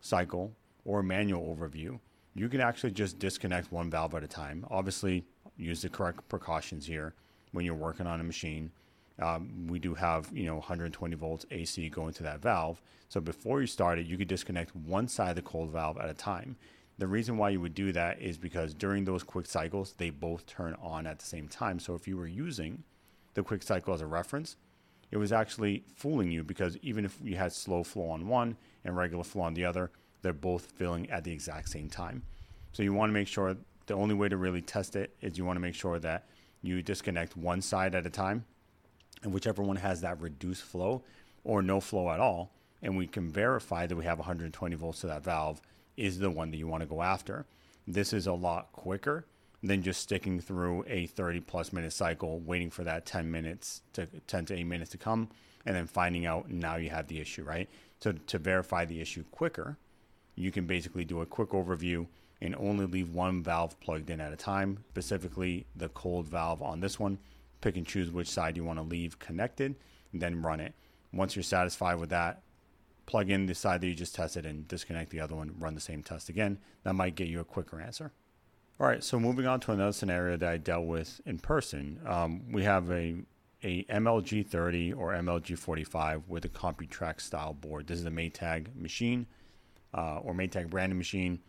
cycle 0.02 0.54
or 0.86 1.04
manual 1.04 1.56
overview, 1.56 2.00
you 2.36 2.48
can 2.48 2.62
actually 2.62 2.92
just 2.92 3.20
disconnect 3.20 3.72
one 3.72 3.90
valve 3.90 4.16
at 4.16 4.24
a 4.24 4.28
time. 4.28 4.66
Obviously, 4.70 5.26
use 5.58 5.82
the 5.82 5.90
correct 5.90 6.28
precautions 6.30 6.86
here 6.86 7.14
when 7.52 7.66
you're 7.66 7.76
working 7.76 8.08
on 8.08 8.20
a 8.20 8.24
machine. 8.24 8.72
Um, 9.20 9.68
we 9.68 9.80
do 9.80 9.94
have 9.96 10.30
you 10.34 10.46
know 10.46 10.56
120 10.56 11.16
volts 11.16 11.46
AC 11.52 11.90
going 11.90 12.14
to 12.14 12.24
that 12.24 12.42
valve. 12.42 12.82
So 13.10 13.20
before 13.20 13.62
you 13.62 13.68
start 13.68 14.00
it, 14.00 14.06
you 14.06 14.18
could 14.18 14.28
disconnect 14.28 14.76
one 14.76 15.08
side 15.08 15.32
of 15.32 15.36
the 15.36 15.42
cold 15.42 15.72
valve 15.72 15.98
at 15.98 16.10
a 16.10 16.14
time. 16.14 16.56
The 17.00 17.08
reason 17.08 17.38
why 17.38 17.50
you 17.50 17.62
would 17.62 17.74
do 17.74 17.92
that 17.94 18.22
is 18.22 18.38
because 18.38 18.74
during 18.74 19.06
those 19.06 19.24
quick 19.24 19.46
cycles, 19.46 19.96
they 19.98 20.10
both 20.10 20.46
turn 20.46 20.76
on 20.82 21.08
at 21.08 21.20
the 21.20 21.26
same 21.26 21.48
time. 21.48 21.80
So 21.80 21.96
if 21.96 22.08
you 22.08 22.18
were 22.18 22.28
using 22.28 22.84
the 23.36 23.44
quick 23.44 23.64
cycle 23.64 23.94
as 23.94 24.02
a 24.02 24.06
reference, 24.06 24.58
it 25.10 25.18
was 25.18 25.32
actually 25.32 25.84
fooling 25.96 26.30
you 26.30 26.44
because 26.44 26.78
even 26.82 27.06
if 27.06 27.18
you 27.24 27.36
had 27.36 27.54
slow 27.54 27.84
flow 27.84 28.10
on 28.10 28.28
one 28.28 28.58
and 28.84 28.96
regular 28.96 29.24
flow 29.24 29.44
on 29.44 29.54
the 29.54 29.66
other, 29.66 29.92
they're 30.22 30.34
both 30.34 30.66
filling 30.66 31.10
at 31.10 31.24
the 31.24 31.32
exact 31.32 31.70
same 31.70 31.90
time. 31.90 32.22
So 32.74 32.84
you 32.84 32.94
want 32.94 33.10
to 33.10 33.14
make 33.14 33.28
sure 33.28 33.56
the 33.88 33.94
only 33.94 34.14
way 34.14 34.30
to 34.30 34.38
really 34.38 34.62
test 34.62 34.96
it 34.96 35.16
is 35.22 35.38
you 35.38 35.46
want 35.46 35.56
to 35.56 35.62
make 35.62 35.76
sure 35.76 36.00
that 36.00 36.28
you 36.62 36.82
disconnect 36.82 37.38
one 37.38 37.62
side 37.62 37.96
at 37.96 38.06
a 38.06 38.10
time, 38.10 38.46
and 39.24 39.34
whichever 39.34 39.62
one 39.62 39.78
has 39.78 40.02
that 40.02 40.22
reduced 40.22 40.64
flow 40.64 41.04
or 41.44 41.62
no 41.62 41.80
flow 41.80 42.10
at 42.10 42.20
all, 42.20 42.52
and 42.82 42.98
we 42.98 43.08
can 43.08 43.30
verify 43.30 43.86
that 43.86 43.96
we 43.96 44.06
have 44.06 44.20
120 44.20 44.76
volts 44.76 45.02
to 45.02 45.08
that 45.08 45.24
valve, 45.24 45.62
is 45.98 46.20
the 46.20 46.30
one 46.30 46.52
that 46.52 46.58
you 46.58 46.68
want 46.68 46.82
to 46.82 46.88
go 46.88 47.02
after. 47.02 47.46
This 47.88 48.14
is 48.14 48.28
a 48.28 48.34
lot 48.34 48.72
quicker 48.72 49.26
than 49.62 49.84
just 49.84 50.02
sticking 50.02 50.40
through 50.40 50.86
a 50.88 51.08
30 51.08 51.42
plus 51.42 51.74
minute 51.74 51.92
cycle, 51.92 52.40
waiting 52.40 52.70
for 52.70 52.84
that 52.84 53.06
10 53.06 53.30
minutes 53.30 53.82
to 53.94 54.06
10 54.28 54.46
to 54.46 54.54
8 54.56 54.64
minutes 54.64 54.92
to 54.92 54.98
come, 54.98 55.30
and 55.66 55.76
then 55.76 55.88
finding 55.88 56.26
out 56.26 56.50
now 56.50 56.78
you 56.78 56.90
have 56.90 57.08
the 57.08 57.20
issue, 57.20 57.44
right? 57.44 57.70
So 58.00 58.14
to 58.14 58.38
verify 58.38 58.86
the 58.86 59.02
issue 59.02 59.24
quicker, 59.32 59.78
you 60.40 60.52
can 60.52 60.66
basically 60.66 61.04
do 61.04 61.22
a 61.22 61.26
quick 61.26 61.50
overview 61.50 62.08
and 62.42 62.56
only 62.56 62.86
leave 62.86 63.14
one 63.14 63.44
valve 63.44 63.78
plugged 63.82 64.10
in 64.10 64.22
at 64.22 64.32
a 64.32 64.38
time, 64.38 64.86
specifically 64.90 65.66
the 65.76 65.90
cold 65.90 66.28
valve 66.28 66.62
on 66.62 66.80
this 66.80 66.98
one. 66.98 67.20
Pick 67.60 67.76
and 67.76 67.86
choose 67.86 68.10
which 68.10 68.30
side 68.30 68.56
you 68.56 68.64
want 68.64 68.80
to 68.80 68.84
leave 68.84 69.20
connected, 69.20 69.76
then 70.14 70.42
run 70.42 70.62
it. 70.62 70.74
Once 71.12 71.36
you're 71.36 71.44
satisfied 71.44 72.00
with 72.00 72.10
that, 72.12 72.42
plug 73.06 73.30
in 73.30 73.48
the 73.48 73.54
side 73.54 73.82
that 73.82 73.88
you 73.88 73.94
just 73.94 74.16
tested 74.16 74.46
and 74.46 74.66
disconnect 74.70 75.10
the 75.10 75.20
other 75.20 75.36
one, 75.36 75.54
run 75.60 75.76
the 75.76 75.82
same 75.82 76.02
test 76.02 76.30
again. 76.30 76.58
That 76.84 76.94
might 76.94 77.16
get 77.16 77.28
you 77.28 77.42
a 77.42 77.44
quicker 77.44 77.82
answer. 77.82 78.14
All 78.80 78.88
right, 78.88 79.04
so 79.04 79.20
moving 79.20 79.46
on 79.46 79.60
to 79.62 79.74
another 79.74 79.92
scenario 79.92 80.38
that 80.38 80.50
I 80.50 80.56
dealt 80.56 80.86
with 80.86 81.20
in 81.26 81.40
person. 81.40 82.00
Um, 82.08 82.44
we 82.50 82.64
have 82.64 82.90
a, 82.90 83.18
a 83.62 83.84
MLG 83.84 84.48
30 84.48 84.94
or 84.94 85.12
MLG 85.12 85.58
45 85.58 86.30
with 86.30 86.46
a 86.46 86.50
CompuTrack 86.50 87.20
style 87.20 87.54
board. 87.54 87.88
This 87.88 88.00
is 88.00 88.06
a 88.06 88.12
Maytag 88.12 88.74
machine 88.74 89.28
uh, 89.94 90.18
or 90.18 90.34
Maytag 90.34 90.70
branded 90.70 90.98
machine 90.98 91.40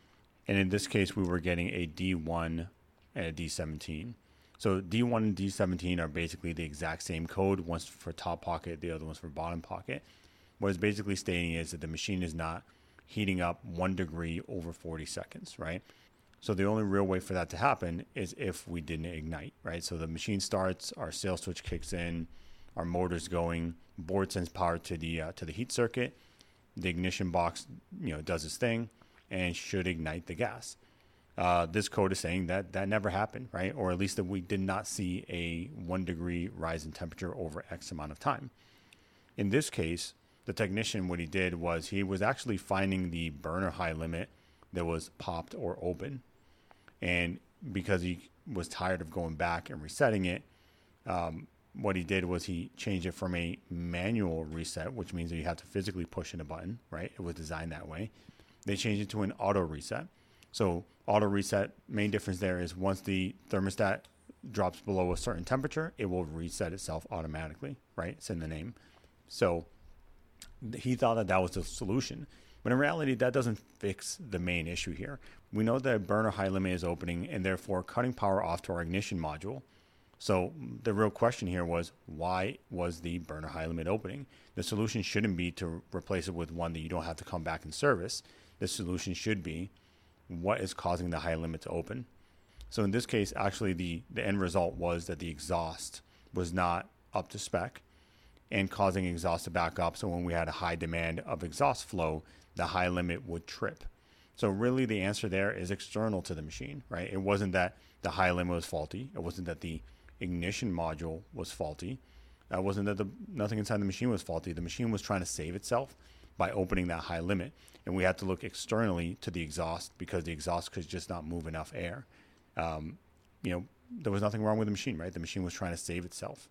and 0.50 0.58
in 0.58 0.68
this 0.68 0.88
case, 0.88 1.14
we 1.14 1.22
were 1.22 1.38
getting 1.38 1.68
a 1.68 1.86
D1 1.86 2.66
and 3.14 3.24
a 3.24 3.32
D17. 3.32 4.14
So 4.58 4.80
D1 4.80 5.16
and 5.16 5.36
D17 5.36 6.00
are 6.00 6.08
basically 6.08 6.52
the 6.52 6.64
exact 6.64 7.04
same 7.04 7.28
code. 7.28 7.60
One's 7.60 7.86
for 7.86 8.12
top 8.12 8.42
pocket, 8.42 8.80
the 8.80 8.90
other 8.90 9.04
one's 9.04 9.18
for 9.18 9.28
bottom 9.28 9.62
pocket. 9.62 10.02
What 10.58 10.70
it's 10.70 10.76
basically 10.76 11.14
stating 11.14 11.52
is 11.52 11.70
that 11.70 11.80
the 11.80 11.86
machine 11.86 12.24
is 12.24 12.34
not 12.34 12.64
heating 13.06 13.40
up 13.40 13.64
one 13.64 13.94
degree 13.94 14.40
over 14.48 14.72
40 14.72 15.06
seconds, 15.06 15.56
right? 15.56 15.82
So 16.40 16.52
the 16.52 16.64
only 16.64 16.82
real 16.82 17.04
way 17.04 17.20
for 17.20 17.32
that 17.34 17.48
to 17.50 17.56
happen 17.56 18.04
is 18.16 18.34
if 18.36 18.66
we 18.66 18.80
didn't 18.80 19.06
ignite, 19.06 19.52
right? 19.62 19.84
So 19.84 19.96
the 19.96 20.08
machine 20.08 20.40
starts, 20.40 20.92
our 20.96 21.12
sail 21.12 21.36
switch 21.36 21.62
kicks 21.62 21.92
in, 21.92 22.26
our 22.76 22.84
motor's 22.84 23.28
going, 23.28 23.76
board 23.96 24.32
sends 24.32 24.48
power 24.48 24.78
to 24.78 24.96
the 24.96 25.20
uh, 25.20 25.32
to 25.36 25.44
the 25.44 25.52
heat 25.52 25.70
circuit, 25.70 26.16
the 26.80 26.88
ignition 26.88 27.30
box, 27.30 27.66
you 28.00 28.14
know, 28.14 28.20
does 28.20 28.44
its 28.44 28.56
thing, 28.56 28.88
and 29.30 29.54
should 29.54 29.86
ignite 29.86 30.26
the 30.26 30.34
gas. 30.34 30.76
Uh, 31.38 31.64
this 31.66 31.88
code 31.88 32.12
is 32.12 32.18
saying 32.18 32.46
that 32.46 32.72
that 32.72 32.88
never 32.88 33.08
happened, 33.08 33.48
right? 33.52 33.72
Or 33.74 33.90
at 33.90 33.98
least 33.98 34.16
that 34.16 34.24
we 34.24 34.40
did 34.40 34.60
not 34.60 34.86
see 34.86 35.24
a 35.28 35.66
one 35.80 36.04
degree 36.04 36.48
rise 36.48 36.84
in 36.84 36.92
temperature 36.92 37.34
over 37.36 37.64
X 37.70 37.90
amount 37.90 38.12
of 38.12 38.18
time. 38.18 38.50
In 39.36 39.48
this 39.50 39.70
case, 39.70 40.14
the 40.44 40.52
technician, 40.52 41.08
what 41.08 41.18
he 41.18 41.26
did 41.26 41.54
was 41.54 41.88
he 41.88 42.02
was 42.02 42.20
actually 42.20 42.56
finding 42.56 43.10
the 43.10 43.30
burner 43.30 43.70
high 43.70 43.92
limit 43.92 44.28
that 44.72 44.84
was 44.84 45.10
popped 45.18 45.54
or 45.54 45.78
open. 45.80 46.22
And 47.00 47.38
because 47.72 48.02
he 48.02 48.28
was 48.52 48.68
tired 48.68 49.00
of 49.00 49.10
going 49.10 49.34
back 49.36 49.70
and 49.70 49.82
resetting 49.82 50.24
it, 50.24 50.42
um, 51.06 51.46
what 51.74 51.96
he 51.96 52.02
did 52.02 52.24
was 52.24 52.44
he 52.44 52.70
changed 52.76 53.06
it 53.06 53.14
from 53.14 53.34
a 53.34 53.58
manual 53.70 54.44
reset, 54.44 54.92
which 54.92 55.12
means 55.12 55.30
that 55.30 55.36
you 55.36 55.44
have 55.44 55.56
to 55.58 55.66
physically 55.66 56.04
push 56.04 56.34
in 56.34 56.40
a 56.40 56.44
button, 56.44 56.78
right? 56.90 57.12
It 57.12 57.20
was 57.20 57.34
designed 57.34 57.72
that 57.72 57.88
way. 57.88 58.10
They 58.66 58.76
changed 58.76 59.02
it 59.02 59.08
to 59.10 59.22
an 59.22 59.32
auto 59.38 59.60
reset. 59.60 60.06
So 60.52 60.84
auto 61.06 61.26
reset, 61.26 61.72
main 61.88 62.10
difference 62.10 62.40
there 62.40 62.60
is 62.60 62.76
once 62.76 63.00
the 63.00 63.34
thermostat 63.50 64.00
drops 64.50 64.80
below 64.80 65.12
a 65.12 65.16
certain 65.16 65.44
temperature, 65.44 65.92
it 65.98 66.06
will 66.06 66.24
reset 66.24 66.72
itself 66.72 67.06
automatically, 67.10 67.76
right? 67.96 68.14
It's 68.16 68.30
in 68.30 68.40
the 68.40 68.48
name. 68.48 68.74
So 69.28 69.66
he 70.74 70.94
thought 70.94 71.14
that 71.14 71.28
that 71.28 71.40
was 71.40 71.52
the 71.52 71.62
solution. 71.62 72.26
But 72.62 72.72
in 72.72 72.78
reality, 72.78 73.14
that 73.14 73.32
doesn't 73.32 73.58
fix 73.58 74.18
the 74.20 74.38
main 74.38 74.66
issue 74.66 74.92
here. 74.92 75.18
We 75.52 75.64
know 75.64 75.78
that 75.78 76.06
burner 76.06 76.30
high 76.30 76.48
limit 76.48 76.72
is 76.72 76.84
opening 76.84 77.28
and 77.28 77.44
therefore 77.44 77.82
cutting 77.82 78.12
power 78.12 78.42
off 78.42 78.62
to 78.62 78.72
our 78.72 78.82
ignition 78.82 79.18
module. 79.18 79.62
So 80.20 80.52
the 80.82 80.92
real 80.92 81.08
question 81.08 81.48
here 81.48 81.64
was 81.64 81.92
why 82.04 82.58
was 82.68 83.00
the 83.00 83.20
burner 83.20 83.48
high 83.48 83.64
limit 83.64 83.88
opening? 83.88 84.26
The 84.54 84.62
solution 84.62 85.00
shouldn't 85.00 85.38
be 85.38 85.50
to 85.52 85.82
replace 85.94 86.28
it 86.28 86.34
with 86.34 86.52
one 86.52 86.74
that 86.74 86.80
you 86.80 86.90
don't 86.90 87.04
have 87.04 87.16
to 87.16 87.24
come 87.24 87.42
back 87.42 87.64
and 87.64 87.74
service. 87.74 88.22
The 88.58 88.68
solution 88.68 89.14
should 89.14 89.42
be 89.42 89.70
what 90.28 90.60
is 90.60 90.74
causing 90.74 91.08
the 91.08 91.20
high 91.20 91.36
limit 91.36 91.62
to 91.62 91.70
open. 91.70 92.04
So 92.68 92.84
in 92.84 92.90
this 92.90 93.06
case, 93.06 93.32
actually 93.34 93.72
the, 93.72 94.02
the 94.10 94.24
end 94.24 94.42
result 94.42 94.74
was 94.74 95.06
that 95.06 95.20
the 95.20 95.30
exhaust 95.30 96.02
was 96.34 96.52
not 96.52 96.90
up 97.14 97.30
to 97.30 97.38
spec 97.38 97.80
and 98.50 98.70
causing 98.70 99.06
exhaust 99.06 99.44
to 99.44 99.50
back 99.50 99.78
up. 99.78 99.96
So 99.96 100.06
when 100.08 100.24
we 100.24 100.34
had 100.34 100.48
a 100.48 100.52
high 100.52 100.76
demand 100.76 101.20
of 101.20 101.42
exhaust 101.42 101.86
flow, 101.86 102.24
the 102.56 102.66
high 102.66 102.88
limit 102.88 103.26
would 103.26 103.46
trip. 103.46 103.84
So 104.36 104.50
really 104.50 104.84
the 104.84 105.00
answer 105.00 105.30
there 105.30 105.50
is 105.50 105.70
external 105.70 106.20
to 106.22 106.34
the 106.34 106.42
machine, 106.42 106.82
right? 106.90 107.08
It 107.10 107.22
wasn't 107.22 107.52
that 107.52 107.78
the 108.02 108.10
high 108.10 108.32
limit 108.32 108.54
was 108.54 108.66
faulty. 108.66 109.08
It 109.14 109.22
wasn't 109.22 109.46
that 109.46 109.62
the 109.62 109.80
ignition 110.20 110.72
module 110.72 111.22
was 111.32 111.50
faulty. 111.50 111.98
That 112.50 112.64
wasn't 112.64 112.86
that 112.86 112.98
the 112.98 113.06
nothing 113.32 113.58
inside 113.58 113.80
the 113.80 113.84
machine 113.84 114.10
was 114.10 114.22
faulty. 114.22 114.52
The 114.52 114.60
machine 114.60 114.90
was 114.90 115.02
trying 115.02 115.20
to 115.20 115.26
save 115.26 115.54
itself 115.54 115.96
by 116.36 116.50
opening 116.50 116.88
that 116.88 117.00
high 117.00 117.20
limit. 117.20 117.52
And 117.86 117.94
we 117.94 118.02
had 118.02 118.18
to 118.18 118.24
look 118.24 118.44
externally 118.44 119.16
to 119.20 119.30
the 119.30 119.42
exhaust 119.42 119.96
because 119.98 120.24
the 120.24 120.32
exhaust 120.32 120.72
could 120.72 120.86
just 120.88 121.08
not 121.08 121.26
move 121.26 121.46
enough 121.46 121.72
air. 121.74 122.06
Um, 122.56 122.98
you 123.42 123.50
know, 123.52 123.64
there 123.90 124.12
was 124.12 124.22
nothing 124.22 124.42
wrong 124.42 124.58
with 124.58 124.66
the 124.66 124.72
machine, 124.72 124.98
right? 124.98 125.12
The 125.12 125.20
machine 125.20 125.42
was 125.42 125.54
trying 125.54 125.72
to 125.72 125.76
save 125.76 126.04
itself. 126.04 126.48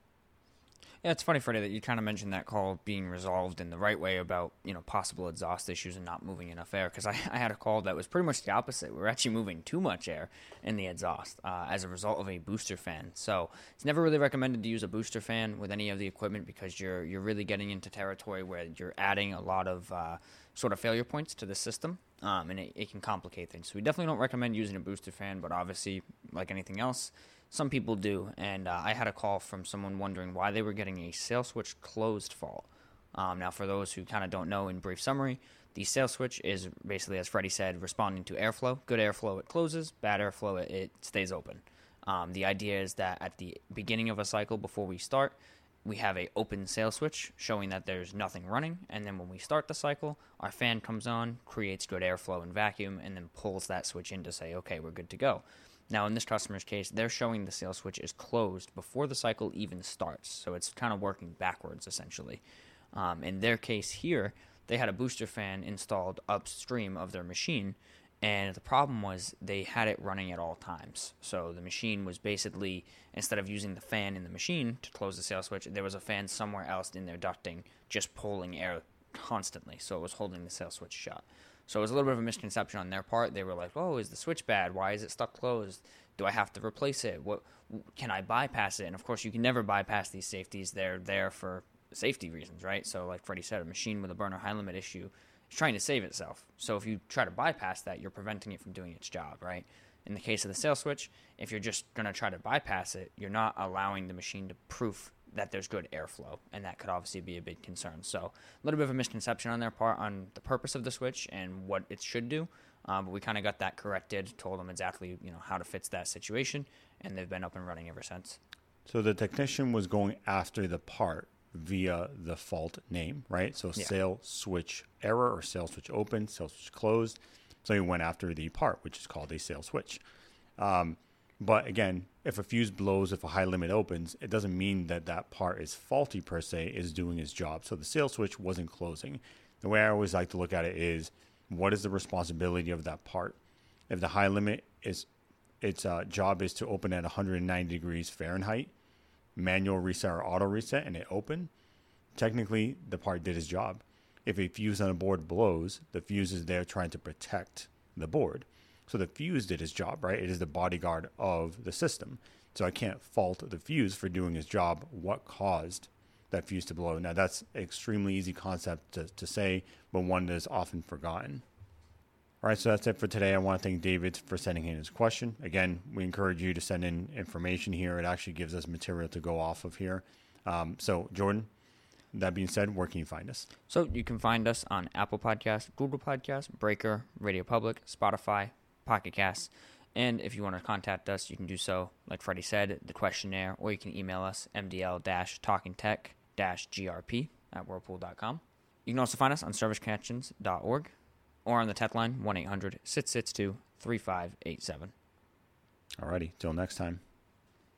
Yeah, 1.03 1.11
it's 1.11 1.23
funny, 1.23 1.39
Freddy, 1.39 1.61
that 1.61 1.69
you 1.71 1.79
kind 1.79 1.97
of 1.97 2.03
mentioned 2.03 2.33
that 2.33 2.45
call 2.45 2.81
being 2.83 3.07
resolved 3.07 3.61
in 3.61 3.69
the 3.69 3.77
right 3.77 3.97
way 3.97 4.17
about 4.17 4.51
you 4.65 4.73
know 4.73 4.81
possible 4.81 5.29
exhaust 5.29 5.69
issues 5.69 5.95
and 5.95 6.03
not 6.03 6.25
moving 6.25 6.49
enough 6.49 6.73
air. 6.73 6.89
Because 6.89 7.05
I, 7.05 7.11
I 7.31 7.37
had 7.37 7.51
a 7.51 7.55
call 7.55 7.81
that 7.83 7.95
was 7.95 8.05
pretty 8.05 8.25
much 8.25 8.43
the 8.43 8.51
opposite. 8.51 8.93
We 8.93 9.01
are 9.01 9.07
actually 9.07 9.31
moving 9.31 9.63
too 9.63 9.79
much 9.79 10.09
air 10.09 10.29
in 10.61 10.75
the 10.75 10.87
exhaust 10.87 11.39
uh, 11.45 11.67
as 11.69 11.85
a 11.85 11.87
result 11.87 12.19
of 12.19 12.27
a 12.27 12.37
booster 12.37 12.75
fan. 12.75 13.11
So 13.13 13.49
it's 13.75 13.85
never 13.85 14.01
really 14.01 14.17
recommended 14.17 14.61
to 14.63 14.69
use 14.69 14.83
a 14.83 14.89
booster 14.89 15.21
fan 15.21 15.57
with 15.57 15.71
any 15.71 15.89
of 15.89 15.99
the 15.99 16.07
equipment 16.07 16.45
because 16.45 16.81
you're 16.81 17.05
you're 17.05 17.21
really 17.21 17.45
getting 17.45 17.69
into 17.69 17.89
territory 17.89 18.43
where 18.43 18.65
you're 18.75 18.93
adding 18.97 19.33
a 19.33 19.41
lot 19.41 19.69
of 19.69 19.89
uh, 19.93 20.17
sort 20.53 20.73
of 20.73 20.81
failure 20.81 21.05
points 21.05 21.33
to 21.35 21.45
the 21.45 21.55
system, 21.55 21.97
um, 22.23 22.49
and 22.49 22.59
it, 22.59 22.73
it 22.75 22.91
can 22.91 22.99
complicate 22.99 23.49
things. 23.49 23.67
So 23.67 23.73
we 23.75 23.81
definitely 23.81 24.07
don't 24.07 24.19
recommend 24.19 24.57
using 24.57 24.75
a 24.75 24.81
booster 24.81 25.11
fan, 25.11 25.39
but 25.39 25.53
obviously, 25.53 26.01
like 26.33 26.51
anything 26.51 26.81
else 26.81 27.13
some 27.49 27.69
people 27.69 27.95
do, 27.95 28.31
and 28.37 28.67
uh, 28.67 28.81
I 28.83 28.93
had 28.93 29.07
a 29.07 29.11
call 29.11 29.39
from 29.39 29.65
someone 29.65 29.97
wondering 29.97 30.33
why 30.33 30.51
they 30.51 30.61
were 30.61 30.73
getting 30.73 30.99
a 30.99 31.11
sail 31.11 31.43
switch 31.43 31.79
closed 31.81 32.33
fault. 32.33 32.65
Um, 33.15 33.39
now, 33.39 33.49
for 33.49 33.65
those 33.65 33.93
who 33.93 34.05
kind 34.05 34.23
of 34.23 34.29
don't 34.29 34.49
know, 34.49 34.67
in 34.67 34.79
brief 34.79 35.01
summary, 35.01 35.39
the 35.73 35.83
sail 35.83 36.07
switch 36.07 36.39
is 36.43 36.69
basically, 36.85 37.17
as 37.17 37.27
Freddy 37.27 37.49
said, 37.49 37.81
responding 37.81 38.23
to 38.25 38.33
airflow. 38.35 38.79
Good 38.85 38.99
airflow, 38.99 39.39
it 39.39 39.47
closes. 39.47 39.91
Bad 39.91 40.19
airflow, 40.19 40.61
it, 40.61 40.69
it 40.69 40.91
stays 41.01 41.31
open. 41.31 41.61
Um, 42.05 42.33
the 42.33 42.45
idea 42.45 42.81
is 42.81 42.95
that 42.95 43.17
at 43.21 43.37
the 43.37 43.57
beginning 43.73 44.09
of 44.09 44.19
a 44.19 44.25
cycle, 44.25 44.57
before 44.57 44.85
we 44.85 44.97
start, 44.97 45.33
we 45.85 45.95
have 45.97 46.17
a 46.17 46.29
open 46.35 46.67
sail 46.67 46.91
switch 46.91 47.31
showing 47.35 47.69
that 47.69 47.85
there's 47.85 48.13
nothing 48.13 48.45
running, 48.45 48.79
and 48.89 49.07
then 49.07 49.17
when 49.17 49.29
we 49.29 49.37
start 49.37 49.67
the 49.67 49.73
cycle, 49.73 50.19
our 50.39 50.51
fan 50.51 50.81
comes 50.81 51.07
on, 51.07 51.39
creates 51.45 51.85
good 51.85 52.03
airflow 52.03 52.43
and 52.43 52.53
vacuum, 52.53 52.99
and 53.03 53.15
then 53.15 53.29
pulls 53.33 53.67
that 53.67 53.85
switch 53.85 54.11
in 54.11 54.23
to 54.23 54.31
say, 54.31 54.53
okay, 54.53 54.79
we're 54.79 54.91
good 54.91 55.09
to 55.09 55.17
go. 55.17 55.41
Now, 55.91 56.05
in 56.05 56.13
this 56.13 56.25
customer's 56.25 56.63
case, 56.63 56.89
they're 56.89 57.09
showing 57.09 57.45
the 57.45 57.51
sail 57.51 57.73
switch 57.73 57.97
is 57.99 58.11
closed 58.11 58.73
before 58.75 59.07
the 59.07 59.15
cycle 59.15 59.51
even 59.55 59.81
starts. 59.81 60.31
So 60.31 60.53
it's 60.53 60.71
kind 60.71 60.93
of 60.93 61.01
working 61.01 61.35
backwards, 61.39 61.87
essentially. 61.87 62.41
Um, 62.93 63.23
in 63.23 63.39
their 63.39 63.57
case 63.57 63.91
here, 63.91 64.33
they 64.67 64.77
had 64.77 64.89
a 64.89 64.93
booster 64.93 65.25
fan 65.25 65.63
installed 65.63 66.19
upstream 66.29 66.95
of 66.95 67.11
their 67.11 67.23
machine, 67.23 67.73
and 68.21 68.53
the 68.53 68.61
problem 68.61 69.01
was 69.01 69.35
they 69.41 69.63
had 69.63 69.87
it 69.87 69.99
running 69.99 70.31
at 70.31 70.39
all 70.39 70.55
times. 70.55 71.13
So 71.21 71.53
the 71.53 71.61
machine 71.61 72.05
was 72.05 72.17
basically, 72.19 72.85
instead 73.13 73.39
of 73.39 73.49
using 73.49 73.73
the 73.73 73.81
fan 73.81 74.15
in 74.15 74.23
the 74.23 74.29
machine 74.29 74.77
to 74.83 74.91
close 74.91 75.17
the 75.17 75.23
sail 75.23 75.41
switch, 75.41 75.65
there 75.65 75.83
was 75.83 75.95
a 75.95 75.99
fan 75.99 76.27
somewhere 76.27 76.67
else 76.67 76.91
in 76.91 77.05
their 77.05 77.17
ducting 77.17 77.63
just 77.87 78.13
pulling 78.13 78.59
air 78.59 78.81
constantly. 79.13 79.77
So 79.79 79.97
it 79.97 80.01
was 80.01 80.13
holding 80.13 80.43
the 80.43 80.51
sail 80.51 80.69
switch 80.69 80.93
shut. 80.93 81.23
So 81.69 81.79
it 81.79 81.81
was 81.81 81.91
a 81.91 81.93
little 81.93 82.07
bit 82.07 82.13
of 82.13 82.19
a 82.19 82.23
misconception 82.23 82.79
on 82.79 82.89
their 82.89 83.03
part. 83.03 83.35
They 83.35 83.43
were 83.43 83.53
like, 83.53 83.77
"Oh, 83.77 83.97
is 83.97 84.09
the 84.09 84.15
switch 84.15 84.47
bad? 84.47 84.73
Why 84.73 84.93
is 84.93 85.03
it 85.03 85.11
stuck 85.11 85.33
closed? 85.33 85.87
Do 86.17 86.25
I 86.25 86.31
have 86.31 86.51
to 86.53 86.65
replace 86.65 87.05
it? 87.05 87.23
What 87.23 87.43
can 87.95 88.09
I 88.09 88.23
bypass 88.23 88.79
it?" 88.79 88.85
And 88.85 88.95
of 88.95 89.03
course, 89.03 89.23
you 89.23 89.31
can 89.31 89.43
never 89.43 89.61
bypass 89.61 90.09
these 90.09 90.25
safeties. 90.25 90.71
They're 90.71 90.97
there 90.97 91.29
for 91.29 91.63
safety 91.93 92.31
reasons, 92.31 92.63
right? 92.63 92.87
So, 92.87 93.05
like 93.05 93.23
Freddy 93.23 93.43
said, 93.43 93.61
a 93.61 93.65
machine 93.65 94.01
with 94.01 94.09
a 94.09 94.15
burner 94.15 94.39
high 94.39 94.53
limit 94.53 94.75
issue 94.75 95.11
is 95.47 95.55
trying 95.55 95.75
to 95.75 95.79
save 95.79 96.03
itself. 96.03 96.43
So 96.57 96.75
if 96.75 96.87
you 96.87 97.01
try 97.07 97.23
to 97.23 97.29
bypass 97.29 97.83
that, 97.83 97.99
you're 97.99 98.09
preventing 98.09 98.51
it 98.51 98.61
from 98.61 98.71
doing 98.71 98.93
its 98.93 99.07
job, 99.07 99.43
right? 99.43 99.63
In 100.07 100.15
the 100.15 100.19
case 100.19 100.43
of 100.43 100.49
the 100.49 100.55
sail 100.55 100.75
switch, 100.75 101.11
if 101.37 101.51
you're 101.51 101.59
just 101.59 101.93
going 101.93 102.07
to 102.07 102.13
try 102.13 102.31
to 102.31 102.39
bypass 102.39 102.95
it, 102.95 103.11
you're 103.15 103.29
not 103.29 103.53
allowing 103.57 104.07
the 104.07 104.15
machine 104.15 104.47
to 104.47 104.55
proof 104.69 105.11
that 105.35 105.51
there's 105.51 105.67
good 105.67 105.87
airflow, 105.93 106.39
and 106.53 106.65
that 106.65 106.79
could 106.79 106.89
obviously 106.89 107.21
be 107.21 107.37
a 107.37 107.41
big 107.41 107.61
concern. 107.61 108.01
So 108.01 108.19
a 108.19 108.31
little 108.63 108.77
bit 108.77 108.85
of 108.85 108.89
a 108.89 108.93
misconception 108.93 109.51
on 109.51 109.59
their 109.59 109.71
part 109.71 109.99
on 109.99 110.27
the 110.33 110.41
purpose 110.41 110.75
of 110.75 110.83
the 110.83 110.91
switch 110.91 111.27
and 111.31 111.67
what 111.67 111.83
it 111.89 112.01
should 112.01 112.29
do. 112.29 112.47
Um, 112.85 113.05
but 113.05 113.11
we 113.11 113.19
kind 113.19 113.37
of 113.37 113.43
got 113.43 113.59
that 113.59 113.75
corrected, 113.75 114.37
told 114.37 114.59
them 114.59 114.69
exactly 114.69 115.17
you 115.21 115.31
know 115.31 115.41
how 115.43 115.57
to 115.57 115.63
fix 115.63 115.87
that 115.89 116.07
situation, 116.07 116.65
and 117.01 117.17
they've 117.17 117.29
been 117.29 117.43
up 117.43 117.55
and 117.55 117.67
running 117.67 117.89
ever 117.89 118.01
since. 118.01 118.39
So 118.85 119.01
the 119.01 119.13
technician 119.13 119.71
was 119.71 119.85
going 119.85 120.15
after 120.25 120.67
the 120.67 120.79
part 120.79 121.27
via 121.53 122.09
the 122.15 122.35
fault 122.35 122.79
name, 122.89 123.25
right? 123.29 123.55
So 123.55 123.71
yeah. 123.75 123.85
sail 123.85 124.19
switch 124.21 124.83
error 125.03 125.33
or 125.33 125.41
sail 125.41 125.67
switch 125.67 125.89
open, 125.91 126.27
sail 126.27 126.49
switch 126.49 126.71
closed. 126.71 127.19
So 127.63 127.73
he 127.73 127.79
went 127.79 128.01
after 128.01 128.33
the 128.33 128.49
part, 128.49 128.79
which 128.81 128.97
is 128.97 129.07
called 129.07 129.31
a 129.31 129.39
sail 129.39 129.61
switch. 129.61 129.99
Um, 130.57 130.97
but 131.41 131.67
again, 131.67 132.05
if 132.29 132.37
a 132.37 132.43
fuse 132.43 132.69
blows, 132.69 133.11
if 133.11 133.23
a 133.23 133.29
high 133.29 133.43
limit 133.43 133.71
opens, 133.71 134.15
it 134.21 134.29
doesn't 134.29 134.55
mean 134.55 134.85
that 134.85 135.07
that 135.07 135.31
part 135.31 135.59
is 135.59 135.73
faulty 135.73 136.21
per 136.21 136.41
se, 136.41 136.67
is 136.67 136.93
doing 136.93 137.17
its 137.17 137.33
job. 137.33 137.65
So 137.65 137.75
the 137.75 137.83
sail 137.83 138.07
switch 138.07 138.39
wasn't 138.39 138.69
closing. 138.69 139.19
The 139.61 139.67
way 139.67 139.81
I 139.81 139.89
always 139.89 140.13
like 140.13 140.29
to 140.29 140.37
look 140.37 140.53
at 140.53 140.63
it 140.63 140.77
is 140.77 141.09
what 141.49 141.73
is 141.73 141.81
the 141.81 141.89
responsibility 141.89 142.69
of 142.69 142.83
that 142.83 143.03
part? 143.03 143.35
If 143.89 143.99
the 143.99 144.09
high 144.09 144.27
limit 144.27 144.63
is 144.83 145.07
its 145.59 145.87
uh, 145.87 146.03
job 146.03 146.43
is 146.43 146.53
to 146.53 146.67
open 146.67 146.93
at 146.93 147.01
190 147.01 147.73
degrees 147.73 148.11
Fahrenheit, 148.11 148.69
manual 149.35 149.79
reset 149.79 150.11
or 150.11 150.23
auto 150.23 150.45
reset, 150.45 150.85
and 150.85 150.95
it 150.95 151.07
opened, 151.09 151.49
technically 152.15 152.75
the 152.87 152.99
part 152.99 153.23
did 153.23 153.37
its 153.37 153.47
job. 153.47 153.81
If 154.23 154.37
a 154.37 154.47
fuse 154.47 154.79
on 154.79 154.89
a 154.91 154.93
board 154.93 155.27
blows, 155.27 155.81
the 155.93 156.01
fuse 156.01 156.31
is 156.31 156.45
there 156.45 156.63
trying 156.63 156.91
to 156.91 156.99
protect 156.99 157.69
the 157.97 158.07
board. 158.07 158.45
So 158.89 158.97
the 158.97 159.05
fuse 159.05 159.45
did 159.45 159.59
his 159.59 159.71
job, 159.71 160.03
right? 160.03 160.17
It 160.17 160.31
is 160.31 160.39
the 160.39 160.47
bodyguard 160.47 161.09
of 161.19 161.63
the 161.63 161.71
system. 161.71 162.17
So 162.55 162.65
I 162.65 162.71
can't 162.71 162.99
fault 162.99 163.47
the 163.47 163.59
fuse 163.59 163.93
for 163.93 164.09
doing 164.09 164.33
his 164.33 164.47
job. 164.47 164.83
What 164.89 165.25
caused 165.25 165.89
that 166.31 166.47
fuse 166.47 166.65
to 166.65 166.73
blow? 166.73 166.97
Now 166.97 167.13
that's 167.13 167.43
an 167.53 167.61
extremely 167.61 168.15
easy 168.15 168.33
concept 168.33 168.93
to, 168.93 169.03
to 169.03 169.27
say, 169.27 169.63
but 169.93 170.05
one 170.05 170.25
that 170.25 170.33
is 170.33 170.47
often 170.47 170.81
forgotten. 170.81 171.43
All 172.43 172.47
right, 172.47 172.57
so 172.57 172.69
that's 172.69 172.87
it 172.87 172.97
for 172.97 173.05
today. 173.05 173.35
I 173.35 173.37
want 173.37 173.61
to 173.61 173.69
thank 173.69 173.81
David 173.81 174.17
for 174.25 174.37
sending 174.37 174.65
in 174.65 174.75
his 174.75 174.89
question. 174.89 175.35
Again, 175.43 175.81
we 175.93 176.03
encourage 176.03 176.41
you 176.41 176.55
to 176.55 176.61
send 176.61 176.83
in 176.83 177.09
information 177.15 177.73
here. 177.73 177.99
It 177.99 178.05
actually 178.05 178.33
gives 178.33 178.55
us 178.55 178.65
material 178.65 179.09
to 179.09 179.19
go 179.19 179.39
off 179.39 179.65
of 179.65 179.75
here. 179.75 180.03
Um, 180.47 180.77
so, 180.79 181.09
Jordan, 181.13 181.45
that 182.15 182.33
being 182.33 182.47
said, 182.47 182.75
where 182.75 182.87
can 182.87 182.99
you 182.99 183.05
find 183.05 183.29
us? 183.29 183.45
So 183.67 183.87
you 183.93 184.03
can 184.03 184.17
find 184.17 184.47
us 184.47 184.65
on 184.71 184.89
Apple 184.95 185.19
Podcasts, 185.19 185.69
Google 185.75 185.99
Podcasts, 185.99 186.49
Breaker, 186.49 187.03
Radio 187.19 187.43
Public, 187.43 187.85
Spotify, 187.85 188.49
Pocket 188.89 189.13
Casts. 189.13 189.49
And 189.95 190.21
if 190.21 190.35
you 190.35 190.43
want 190.43 190.55
to 190.55 190.61
contact 190.61 191.09
us, 191.09 191.29
you 191.29 191.37
can 191.37 191.45
do 191.45 191.57
so, 191.57 191.89
like 192.07 192.21
Freddy 192.21 192.41
said, 192.41 192.79
the 192.85 192.93
questionnaire, 192.93 193.55
or 193.57 193.71
you 193.71 193.77
can 193.77 193.93
email 193.95 194.21
us, 194.21 194.49
mdl-talkingtech-grp 194.55 197.29
at 197.53 197.67
whirlpool.com. 197.67 198.39
You 198.85 198.93
can 198.93 198.99
also 198.99 199.17
find 199.17 199.33
us 199.33 199.43
on 199.43 199.51
serviceconnections.org 199.51 200.89
or 201.45 201.59
on 201.59 201.67
the 201.67 201.73
tech 201.73 201.95
line, 201.95 202.21
1-800-662-3587. 202.23 203.55
Alrighty, 205.99 206.31
till 206.37 206.53
next 206.53 206.75
time. 206.75 206.99